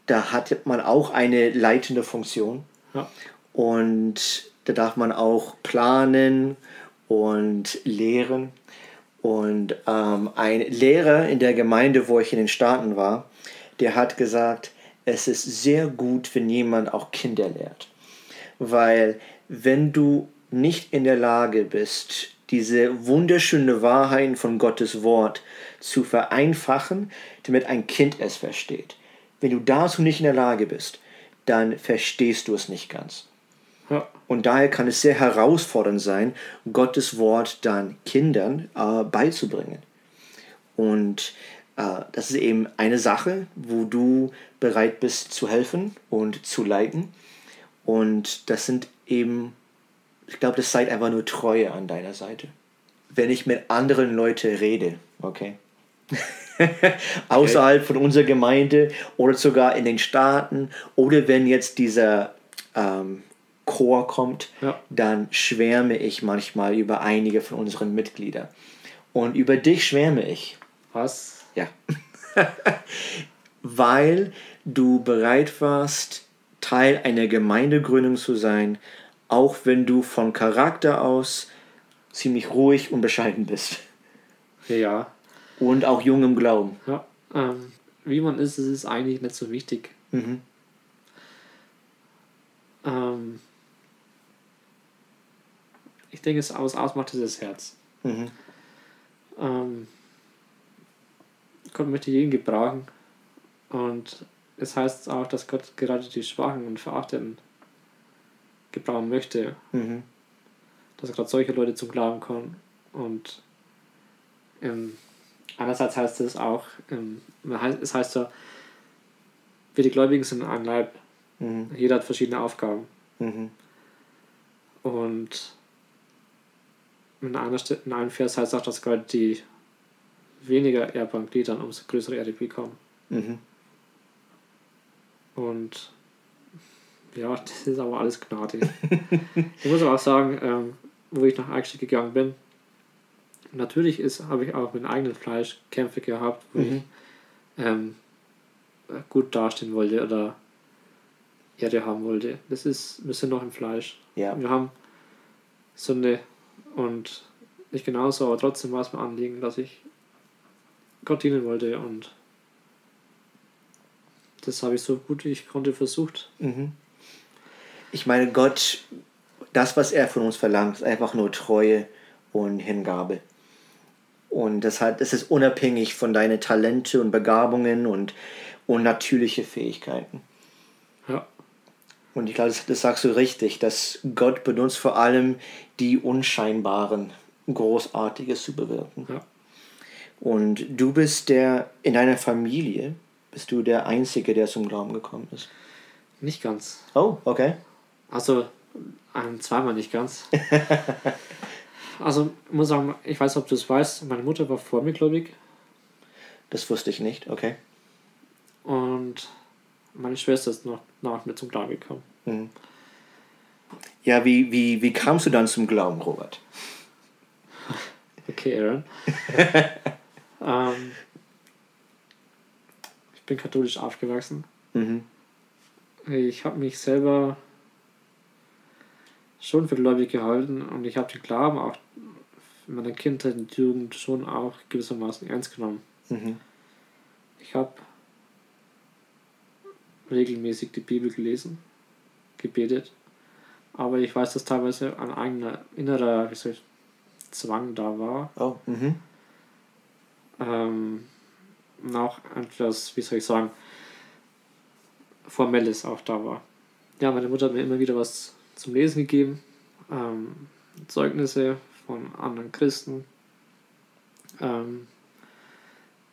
Da 0.06 0.32
hat 0.32 0.66
man 0.66 0.82
auch 0.82 1.12
eine 1.12 1.50
leitende 1.52 2.04
Funktion 2.04 2.64
Ja. 2.94 3.10
und 3.54 4.50
da 4.66 4.74
darf 4.74 4.98
man 4.98 5.12
auch 5.12 5.56
planen 5.64 6.58
und 7.08 7.80
lehren. 7.86 8.52
Und 9.22 9.76
ähm, 9.86 10.30
ein 10.36 10.62
Lehrer 10.62 11.28
in 11.28 11.40
der 11.40 11.54
Gemeinde, 11.54 12.08
wo 12.08 12.20
ich 12.20 12.32
in 12.32 12.40
den 12.40 12.48
Staaten 12.48 12.96
war, 12.96 13.30
der 13.80 13.96
hat 13.96 14.16
gesagt, 14.16 14.72
es 15.06 15.28
ist 15.28 15.44
sehr 15.44 15.88
gut, 15.88 16.34
wenn 16.36 16.50
jemand 16.50 16.94
auch 16.94 17.12
Kinder 17.12 17.50
lehrt. 17.50 17.90
Weil 18.60 19.20
wenn 19.50 19.92
du 19.92 20.30
nicht 20.52 20.94
in 20.94 21.04
der 21.04 21.18
Lage 21.18 21.64
bist, 21.64 22.30
diese 22.50 23.06
wunderschöne 23.06 23.82
Wahrheiten 23.82 24.36
von 24.36 24.58
Gottes 24.58 25.04
Wort 25.04 25.42
zu 25.80 26.04
vereinfachen, 26.04 27.12
damit 27.44 27.66
ein 27.66 27.88
Kind 27.88 28.18
es 28.20 28.38
versteht. 28.38 28.96
Wenn 29.42 29.52
du 29.52 29.60
dazu 29.60 30.02
nicht 30.02 30.20
in 30.20 30.26
der 30.26 30.34
Lage 30.34 30.66
bist, 30.66 31.00
dann 31.46 31.78
verstehst 31.78 32.48
du 32.48 32.56
es 32.56 32.70
nicht 32.70 32.90
ganz. 32.90 33.26
Ja. 33.90 34.08
Und 34.28 34.46
daher 34.46 34.70
kann 34.70 34.88
es 34.88 35.02
sehr 35.02 35.16
herausfordernd 35.16 36.02
sein, 36.02 36.36
Gottes 36.72 37.18
Wort 37.18 37.66
dann 37.66 37.98
Kindern 38.06 38.70
äh, 38.76 39.04
beizubringen. 39.04 39.80
Und 40.76 41.34
äh, 41.76 42.02
das 42.12 42.30
ist 42.30 42.38
eben 42.38 42.68
eine 42.78 43.00
Sache, 43.00 43.48
wo 43.56 43.86
du 43.86 44.32
bereit 44.60 45.00
bist 45.00 45.34
zu 45.34 45.50
helfen 45.50 45.96
und 46.10 46.46
zu 46.46 46.64
leiten. 46.64 47.10
Und 47.86 48.50
das 48.50 48.66
sind 48.66 48.88
eben, 49.08 49.56
ich 50.30 50.40
glaube, 50.40 50.58
das 50.58 50.72
zeigt 50.72 50.92
einfach 50.92 51.10
nur 51.10 51.26
Treue 51.26 51.72
an 51.72 51.88
deiner 51.88 52.14
Seite. 52.14 52.48
Wenn 53.10 53.30
ich 53.32 53.46
mit 53.46 53.64
anderen 53.70 54.14
Leuten 54.14 54.56
rede, 54.56 54.96
okay? 55.22 55.56
Außerhalb 57.30 57.84
von 57.86 57.98
unserer 57.98 58.24
Gemeinde 58.24 58.92
oder 59.18 59.34
sogar 59.34 59.76
in 59.76 59.86
den 59.86 60.00
Staaten 60.00 60.70
oder 60.96 61.28
wenn 61.28 61.48
jetzt 61.48 61.78
dieser 61.78 62.36
ähm, 62.76 63.24
Chor 63.66 64.08
kommt, 64.08 64.50
Ja. 64.62 64.80
dann 64.90 65.28
schwärme 65.32 65.98
ich 65.98 66.22
manchmal 66.24 66.76
über 66.78 67.02
einige 67.02 67.42
von 67.42 67.60
unseren 67.60 67.94
Mitgliedern. 67.96 68.48
Und 69.14 69.36
über 69.36 69.58
dich 69.58 69.88
schwärme 69.88 70.28
ich. 70.28 70.58
Was? 70.94 71.46
Ja. 71.56 71.68
Weil 73.64 74.32
du 74.66 75.04
bereit 75.04 75.62
warst, 75.62 76.26
Teil 76.62 77.02
einer 77.04 77.28
Gemeindegründung 77.28 78.16
zu 78.18 78.36
sein, 78.36 78.78
auch 79.30 79.58
wenn 79.64 79.86
du 79.86 80.02
von 80.02 80.34
Charakter 80.34 81.04
aus 81.04 81.48
ziemlich 82.12 82.50
ruhig 82.50 82.92
und 82.92 83.02
bescheiden 83.02 83.46
bist. 83.46 83.80
Ja. 84.68 85.12
Und 85.60 85.86
auch 85.86 86.02
jung 86.02 86.24
im 86.24 86.36
Glauben. 86.36 86.80
ja. 86.86 87.06
Ähm, 87.34 87.72
wie 88.06 88.22
man 88.22 88.40
ist, 88.40 88.58
es 88.58 88.66
ist 88.66 88.86
eigentlich 88.86 89.22
nicht 89.22 89.36
so 89.36 89.52
wichtig. 89.52 89.92
Mhm. 90.12 90.42
Ähm, 92.84 93.40
ich 96.10 96.22
denke, 96.22 96.40
es 96.40 96.54
was 96.54 96.76
ausmacht, 96.76 97.14
ist 97.14 97.22
das 97.22 97.42
Herz. 97.42 97.76
Mhm. 98.04 98.32
Ähm, 99.38 99.88
Gott 101.74 101.88
möchte 101.88 102.10
jeden 102.10 102.32
gebrauchen. 102.32 102.88
Und 103.70 104.26
es 104.58 104.76
heißt 104.76 105.10
auch, 105.10 105.28
dass 105.28 105.48
Gott 105.48 105.78
gerade 105.78 106.08
die 106.08 106.24
Schwachen 106.24 106.66
und 106.66 106.80
Verachteten 106.80 107.38
gebrauchen 108.72 109.10
möchte. 109.10 109.56
Mhm. 109.72 110.04
Dass 110.98 111.12
gerade 111.12 111.30
solche 111.30 111.54
Leute 111.54 111.76
zum 111.76 111.90
Glauben 111.90 112.20
kommen. 112.20 112.56
Und 112.92 113.42
ähm, 114.62 114.98
einerseits 115.58 115.96
heißt 115.96 116.22
es 116.22 116.36
auch, 116.36 116.66
ähm, 116.92 117.22
es 117.82 117.94
heißt 117.94 118.12
so, 118.12 118.28
wir 119.76 119.84
die 119.84 119.92
Gläubigen 119.92 120.24
sind 120.24 120.44
ein 120.44 120.66
Leib. 120.66 120.94
Mhm. 121.40 121.72
Jeder 121.76 121.96
hat 121.96 122.04
verschiedene 122.04 122.40
Aufgaben. 122.42 122.86
Mhm. 123.20 123.52
Und 124.84 125.54
in, 127.22 127.36
einer, 127.36 127.58
St- 127.58 127.86
in 127.86 127.94
einem 127.94 128.10
Vers 128.10 128.38
heißt 128.38 128.56
auch, 128.56 128.62
dass 128.62 128.82
gerade 128.82 129.04
die 129.04 129.42
weniger 130.42 130.96
ehrbaren 130.96 131.30
Gliedern 131.30 131.62
umso 131.62 131.84
größere 131.88 132.16
Ehre 132.16 132.32
bekommen. 132.32 132.78
Mhm. 133.10 133.40
Und 135.36 135.92
ja, 137.16 137.36
das 137.36 137.68
ist 137.68 137.80
aber 137.80 138.00
alles 138.00 138.20
Gnade. 138.20 138.60
ich 139.64 139.66
muss 139.72 139.82
aber 139.82 139.96
auch 139.96 140.00
sagen, 140.00 140.40
ähm, 140.42 140.74
wo 141.12 141.26
ich 141.26 141.38
nach 141.38 141.50
Eichstätt 141.50 141.82
gegangen 141.82 142.14
bin, 142.14 142.36
natürlich 143.52 144.00
ist, 144.00 144.24
habe 144.28 144.46
ich 144.46 144.54
auch 144.54 144.74
mit 144.74 144.86
eigenen 144.86 145.16
Fleisch 145.16 145.60
Kämpfe 145.72 146.02
gehabt, 146.02 146.44
wo 146.54 146.60
Mhm. 146.60 146.84
ich 147.58 147.64
ähm, 147.66 147.96
gut 149.10 149.34
dastehen 149.36 149.74
wollte 149.74 150.04
oder 150.04 150.36
Ehre 151.58 151.86
haben 151.86 152.04
wollte. 152.06 152.40
Das 152.50 152.66
ist, 152.66 153.06
wir 153.06 153.14
sind 153.14 153.30
noch 153.30 153.42
im 153.44 153.52
Fleisch. 153.52 153.98
Ja. 154.16 154.40
Wir 154.40 154.50
haben 154.50 154.72
Sünde 155.76 156.20
und 156.76 157.24
nicht 157.72 157.86
genauso, 157.86 158.28
aber 158.28 158.38
trotzdem 158.38 158.72
war 158.72 158.82
es 158.82 158.94
mir 158.94 159.00
Anliegen, 159.00 159.42
dass 159.42 159.58
ich 159.58 159.82
Gott 161.06 161.24
dienen 161.24 161.44
wollte 161.46 161.80
und 161.80 162.12
das 164.46 164.64
habe 164.64 164.76
ich 164.76 164.82
so 164.82 164.98
gut 164.98 165.26
wie 165.26 165.30
ich 165.32 165.48
konnte 165.48 165.74
versucht. 165.74 166.30
Mhm. 166.40 166.72
Ich 167.92 168.06
meine, 168.06 168.32
Gott, 168.32 168.80
das, 169.54 169.78
was 169.78 169.92
er 169.92 170.08
von 170.08 170.24
uns 170.24 170.38
verlangt, 170.38 170.78
ist 170.78 170.84
einfach 170.84 171.14
nur 171.14 171.32
Treue 171.32 171.88
und 172.34 172.60
Hingabe. 172.60 173.20
Und 174.30 174.62
das, 174.62 174.80
hat, 174.80 175.02
das 175.02 175.14
ist 175.14 175.32
unabhängig 175.32 175.96
von 175.96 176.14
deinen 176.14 176.40
Talente 176.40 177.02
und 177.02 177.10
Begabungen 177.12 177.88
und, 177.88 178.14
und 178.68 178.84
natürliche 178.84 179.44
Fähigkeiten. 179.44 180.22
Ja, 181.08 181.26
Und 182.14 182.30
ich 182.30 182.36
glaube, 182.36 182.50
das, 182.50 182.66
das 182.68 182.82
sagst 182.82 183.04
du 183.04 183.10
richtig, 183.10 183.58
dass 183.58 184.00
Gott 184.14 184.44
benutzt 184.44 184.78
vor 184.78 184.98
allem 184.98 185.36
die 185.80 185.98
Unscheinbaren, 185.98 187.12
Großartiges 187.52 188.44
zu 188.44 188.54
bewirken. 188.54 189.08
ja. 189.10 189.22
Und 190.20 190.66
du 190.70 190.92
bist 190.92 191.30
der, 191.30 191.70
in 191.82 191.94
deiner 191.94 192.18
Familie, 192.18 192.94
bist 193.32 193.52
du 193.52 193.62
der 193.64 193.88
Einzige, 193.88 194.34
der 194.34 194.48
zum 194.48 194.68
Glauben 194.68 194.94
gekommen 194.94 195.28
ist. 195.32 195.50
Nicht 196.22 196.44
ganz. 196.44 196.84
Oh, 196.94 197.18
okay. 197.24 197.54
Also 198.12 198.48
ähm, 199.16 199.40
zweimal 199.42 199.74
nicht 199.74 199.92
ganz. 199.92 200.28
also 202.00 202.32
ich 202.48 202.54
muss 202.54 202.68
sagen, 202.68 202.96
ich 203.04 203.20
weiß, 203.20 203.38
ob 203.38 203.48
du 203.48 203.56
es 203.56 203.70
weißt, 203.70 204.06
meine 204.06 204.24
Mutter 204.24 204.48
war 204.50 204.58
vor 204.58 204.82
mir 204.82 204.94
gläubig 204.94 205.34
Das 206.50 206.70
wusste 206.70 206.90
ich 206.90 207.00
nicht, 207.00 207.30
okay. 207.30 207.56
und 208.64 209.30
meine 209.94 210.18
Schwester 210.18 210.52
ist 210.52 210.66
noch 210.66 210.82
nach 211.02 211.26
mir 211.26 211.36
zum 211.36 211.50
Glauben 211.50 211.72
gekommen. 211.72 212.04
Mhm. 212.26 212.50
Ja, 214.04 214.24
wie, 214.26 214.52
wie, 214.52 214.82
wie 214.82 214.94
kamst 214.94 215.26
du 215.26 215.30
dann 215.30 215.48
zum 215.48 215.68
Glauben, 215.68 216.02
Robert? 216.02 216.40
Okay, 218.28 218.60
Aaron. 218.60 218.84
ähm, 220.40 220.92
ich 223.16 223.22
bin 223.24 223.38
katholisch 223.38 223.78
aufgewachsen. 223.78 224.44
Mhm. 224.74 225.04
Ich 226.08 226.46
habe 226.46 226.60
mich 226.60 226.78
selber 226.78 227.38
schon 229.40 229.68
für 229.68 229.76
gläubig 229.76 230.12
gehalten 230.12 230.62
und 230.62 230.86
ich 230.86 230.98
habe 230.98 231.12
den 231.12 231.22
Glauben 231.22 231.58
auch 231.58 231.78
in 232.68 232.76
meiner 232.76 232.92
Kindheit 232.92 233.36
und 233.36 233.56
Jugend 233.56 233.96
schon 233.96 234.28
auch 234.28 234.54
gewissermaßen 234.70 235.30
ernst 235.30 235.56
genommen. 235.56 235.82
Mhm. 236.10 236.38
Ich 237.40 237.56
habe 237.56 237.74
regelmäßig 240.12 240.72
die 240.72 240.82
Bibel 240.82 241.10
gelesen, 241.10 241.58
gebetet, 242.38 242.92
aber 243.74 244.00
ich 244.00 244.16
weiß, 244.16 244.34
dass 244.34 244.46
teilweise 244.46 245.00
ein 245.00 245.12
eigener 245.12 245.64
innerer 245.76 246.32
ich, 246.32 246.62
Zwang 247.32 247.76
da 247.76 247.98
war. 247.98 248.32
Oh, 248.36 248.56
mhm. 248.66 248.96
Ähm, 250.40 251.06
und 251.84 251.96
auch 251.96 252.20
etwas, 252.36 252.96
wie 252.98 253.02
soll 253.02 253.20
ich 253.20 253.26
sagen, 253.26 253.52
Formelles 255.28 255.86
auch 255.86 256.02
da 256.02 256.24
war. 256.24 256.42
Ja, 257.00 257.12
meine 257.12 257.30
Mutter 257.30 257.46
hat 257.46 257.54
mir 257.54 257.62
immer 257.62 257.80
wieder 257.80 257.96
was 257.96 258.34
zum 258.60 258.74
Lesen 258.74 259.04
gegeben, 259.04 259.42
ähm, 259.90 260.36
Zeugnisse 260.88 261.58
von 261.88 262.14
anderen 262.16 262.52
Christen. 262.52 263.06
Ähm, 264.42 264.88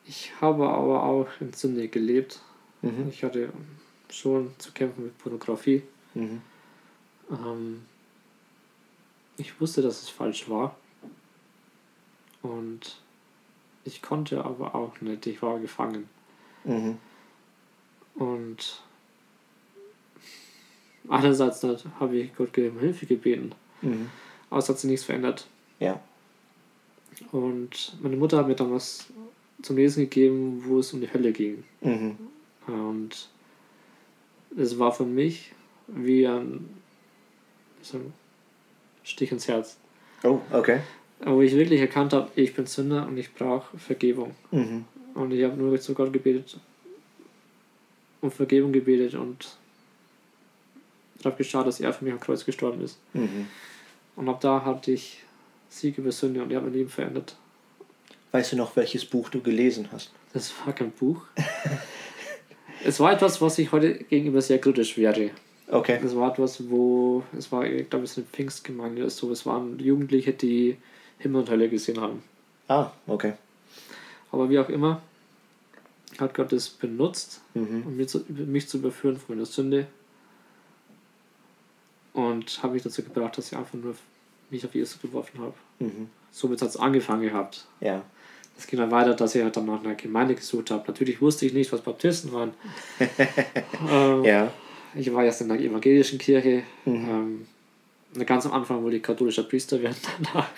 ich 0.06 0.32
habe 0.40 0.68
aber 0.68 1.02
auch 1.02 1.28
in 1.40 1.52
Sünde 1.52 1.88
gelebt. 1.88 2.40
Mhm. 2.82 3.08
Ich 3.08 3.24
hatte 3.24 3.52
schon 4.08 4.54
zu 4.58 4.70
kämpfen 4.72 5.04
mit 5.04 5.18
Pornografie. 5.18 5.82
Mhm. 6.14 6.40
Ähm, 7.30 7.82
ich 9.36 9.60
wusste, 9.60 9.82
dass 9.82 10.02
es 10.02 10.08
falsch 10.08 10.48
war. 10.48 10.76
Und 12.42 13.00
ich 13.84 14.02
konnte 14.02 14.44
aber 14.44 14.74
auch 14.76 15.00
nicht. 15.00 15.26
Ich 15.26 15.42
war 15.42 15.58
gefangen. 15.58 16.08
Mhm. 16.64 16.98
Und 18.14 18.82
nicht, 21.08 21.84
habe 22.00 22.16
ich 22.16 22.34
Gott 22.34 22.56
um 22.56 22.78
Hilfe 22.78 23.06
gebeten. 23.06 23.52
Mhm. 23.82 24.10
Aber 24.50 24.58
es 24.58 24.68
hat 24.68 24.78
sich 24.78 24.90
nichts 24.90 25.04
verändert. 25.04 25.46
Ja. 25.80 26.00
Und 27.32 27.96
meine 28.00 28.16
Mutter 28.16 28.38
hat 28.38 28.48
mir 28.48 28.54
dann 28.54 28.72
was 28.72 29.06
zum 29.62 29.76
Lesen 29.76 30.04
gegeben, 30.04 30.62
wo 30.66 30.78
es 30.78 30.92
um 30.92 31.00
die 31.00 31.12
Hölle 31.12 31.32
ging. 31.32 31.64
Mhm. 31.80 32.16
Und 32.66 33.28
es 34.56 34.78
war 34.78 34.92
für 34.92 35.04
mich 35.04 35.52
wie 35.86 36.26
ein, 36.26 36.68
so 37.80 37.98
ein 37.98 38.12
Stich 39.02 39.32
ins 39.32 39.48
Herz. 39.48 39.78
Oh, 40.24 40.40
okay. 40.52 40.80
Wo 41.24 41.40
ich 41.40 41.54
wirklich 41.54 41.80
erkannt 41.80 42.12
habe, 42.12 42.30
ich 42.34 42.54
bin 42.54 42.66
Sünder 42.66 43.06
und 43.06 43.16
ich 43.16 43.32
brauche 43.32 43.78
Vergebung. 43.78 44.34
Mhm. 44.50 44.84
Und 45.14 45.32
ich 45.32 45.44
habe 45.44 45.56
nur 45.56 45.80
zu 45.80 45.94
Gott 45.94 46.12
gebetet, 46.12 46.58
um 48.20 48.30
Vergebung 48.30 48.72
gebetet 48.72 49.14
und 49.14 49.56
darauf 51.22 51.38
geschaut, 51.38 51.66
dass 51.66 51.80
er 51.80 51.92
für 51.92 52.04
mich 52.04 52.12
am 52.12 52.20
Kreuz 52.20 52.44
gestorben 52.44 52.82
ist. 52.82 52.98
Mhm. 53.12 53.46
Und 54.16 54.28
ab 54.28 54.40
da 54.40 54.64
hatte 54.64 54.92
ich 54.92 55.22
Sieg 55.68 55.98
über 55.98 56.12
Sünde 56.12 56.42
und 56.42 56.50
er 56.50 56.58
hat 56.58 56.64
mein 56.64 56.72
Leben 56.72 56.88
verändert. 56.90 57.36
Weißt 58.32 58.52
du 58.52 58.56
noch, 58.56 58.76
welches 58.76 59.04
Buch 59.04 59.28
du 59.28 59.40
gelesen 59.40 59.88
hast? 59.92 60.10
Das 60.32 60.52
war 60.64 60.74
kein 60.74 60.90
Buch. 60.90 61.22
es 62.84 63.00
war 63.00 63.12
etwas, 63.12 63.40
was 63.40 63.58
ich 63.58 63.72
heute 63.72 63.94
gegenüber 64.04 64.42
sehr 64.42 64.58
kritisch 64.60 64.96
wäre. 64.96 65.30
Okay. 65.68 65.98
Es 66.04 66.14
war 66.14 66.32
etwas, 66.32 66.68
wo, 66.70 67.22
es 67.36 67.50
war, 67.50 67.64
ich 67.64 67.88
glaube, 67.90 68.04
es 68.04 68.12
ist 68.12 68.18
eine 68.18 68.26
Pfingstgemeinde 68.26 69.02
oder 69.02 69.10
so, 69.10 69.30
es 69.32 69.44
waren 69.46 69.78
Jugendliche, 69.78 70.32
die 70.32 70.76
Himmel 71.18 71.42
und 71.42 71.50
Hölle 71.50 71.68
gesehen 71.68 72.00
haben. 72.00 72.22
Ah, 72.68 72.90
okay. 73.06 73.32
Aber 74.30 74.48
wie 74.48 74.58
auch 74.58 74.68
immer, 74.68 75.02
hat 76.18 76.34
Gott 76.34 76.52
es 76.52 76.68
benutzt, 76.68 77.40
Mhm. 77.54 77.82
um 77.86 77.96
mich 77.96 78.08
zu, 78.08 78.24
mich 78.28 78.68
zu 78.68 78.78
überführen 78.78 79.16
von 79.16 79.34
meiner 79.34 79.46
Sünde. 79.46 79.86
Und 82.16 82.62
habe 82.62 82.72
mich 82.74 82.82
dazu 82.82 83.02
gebracht, 83.02 83.36
dass 83.36 83.52
ich 83.52 83.58
einfach 83.58 83.74
nur 83.74 83.94
mich 84.50 84.64
auf 84.64 84.74
Jesus 84.74 85.00
geworfen 85.00 85.38
habe. 85.40 85.52
Mhm. 85.80 86.08
Somit 86.30 86.62
hat 86.62 86.68
es 86.70 86.76
angefangen 86.76 87.22
gehabt. 87.22 87.66
Ja. 87.80 88.02
Es 88.58 88.66
ging 88.66 88.78
dann 88.78 88.90
weiter, 88.90 89.12
dass 89.14 89.34
ich 89.34 89.42
halt 89.42 89.54
dann 89.56 89.66
nach 89.66 89.84
einer 89.84 89.94
Gemeinde 89.96 90.34
gesucht 90.34 90.70
habe. 90.70 90.84
Natürlich 90.86 91.20
wusste 91.20 91.44
ich 91.44 91.52
nicht, 91.52 91.70
was 91.72 91.82
Baptisten 91.82 92.32
waren. 92.32 92.54
ähm, 93.90 94.24
Ja. 94.24 94.50
Ich 94.94 95.12
war 95.12 95.24
erst 95.24 95.42
in 95.42 95.48
der 95.48 95.60
evangelischen 95.60 96.18
Kirche. 96.18 96.62
Mhm. 96.86 97.46
Ähm, 98.16 98.24
ganz 98.24 98.46
am 98.46 98.52
Anfang 98.52 98.82
wollte 98.82 98.96
ich 98.96 99.02
katholischer 99.02 99.42
Priester 99.42 99.82
werden. 99.82 99.96
Danach. 100.22 100.48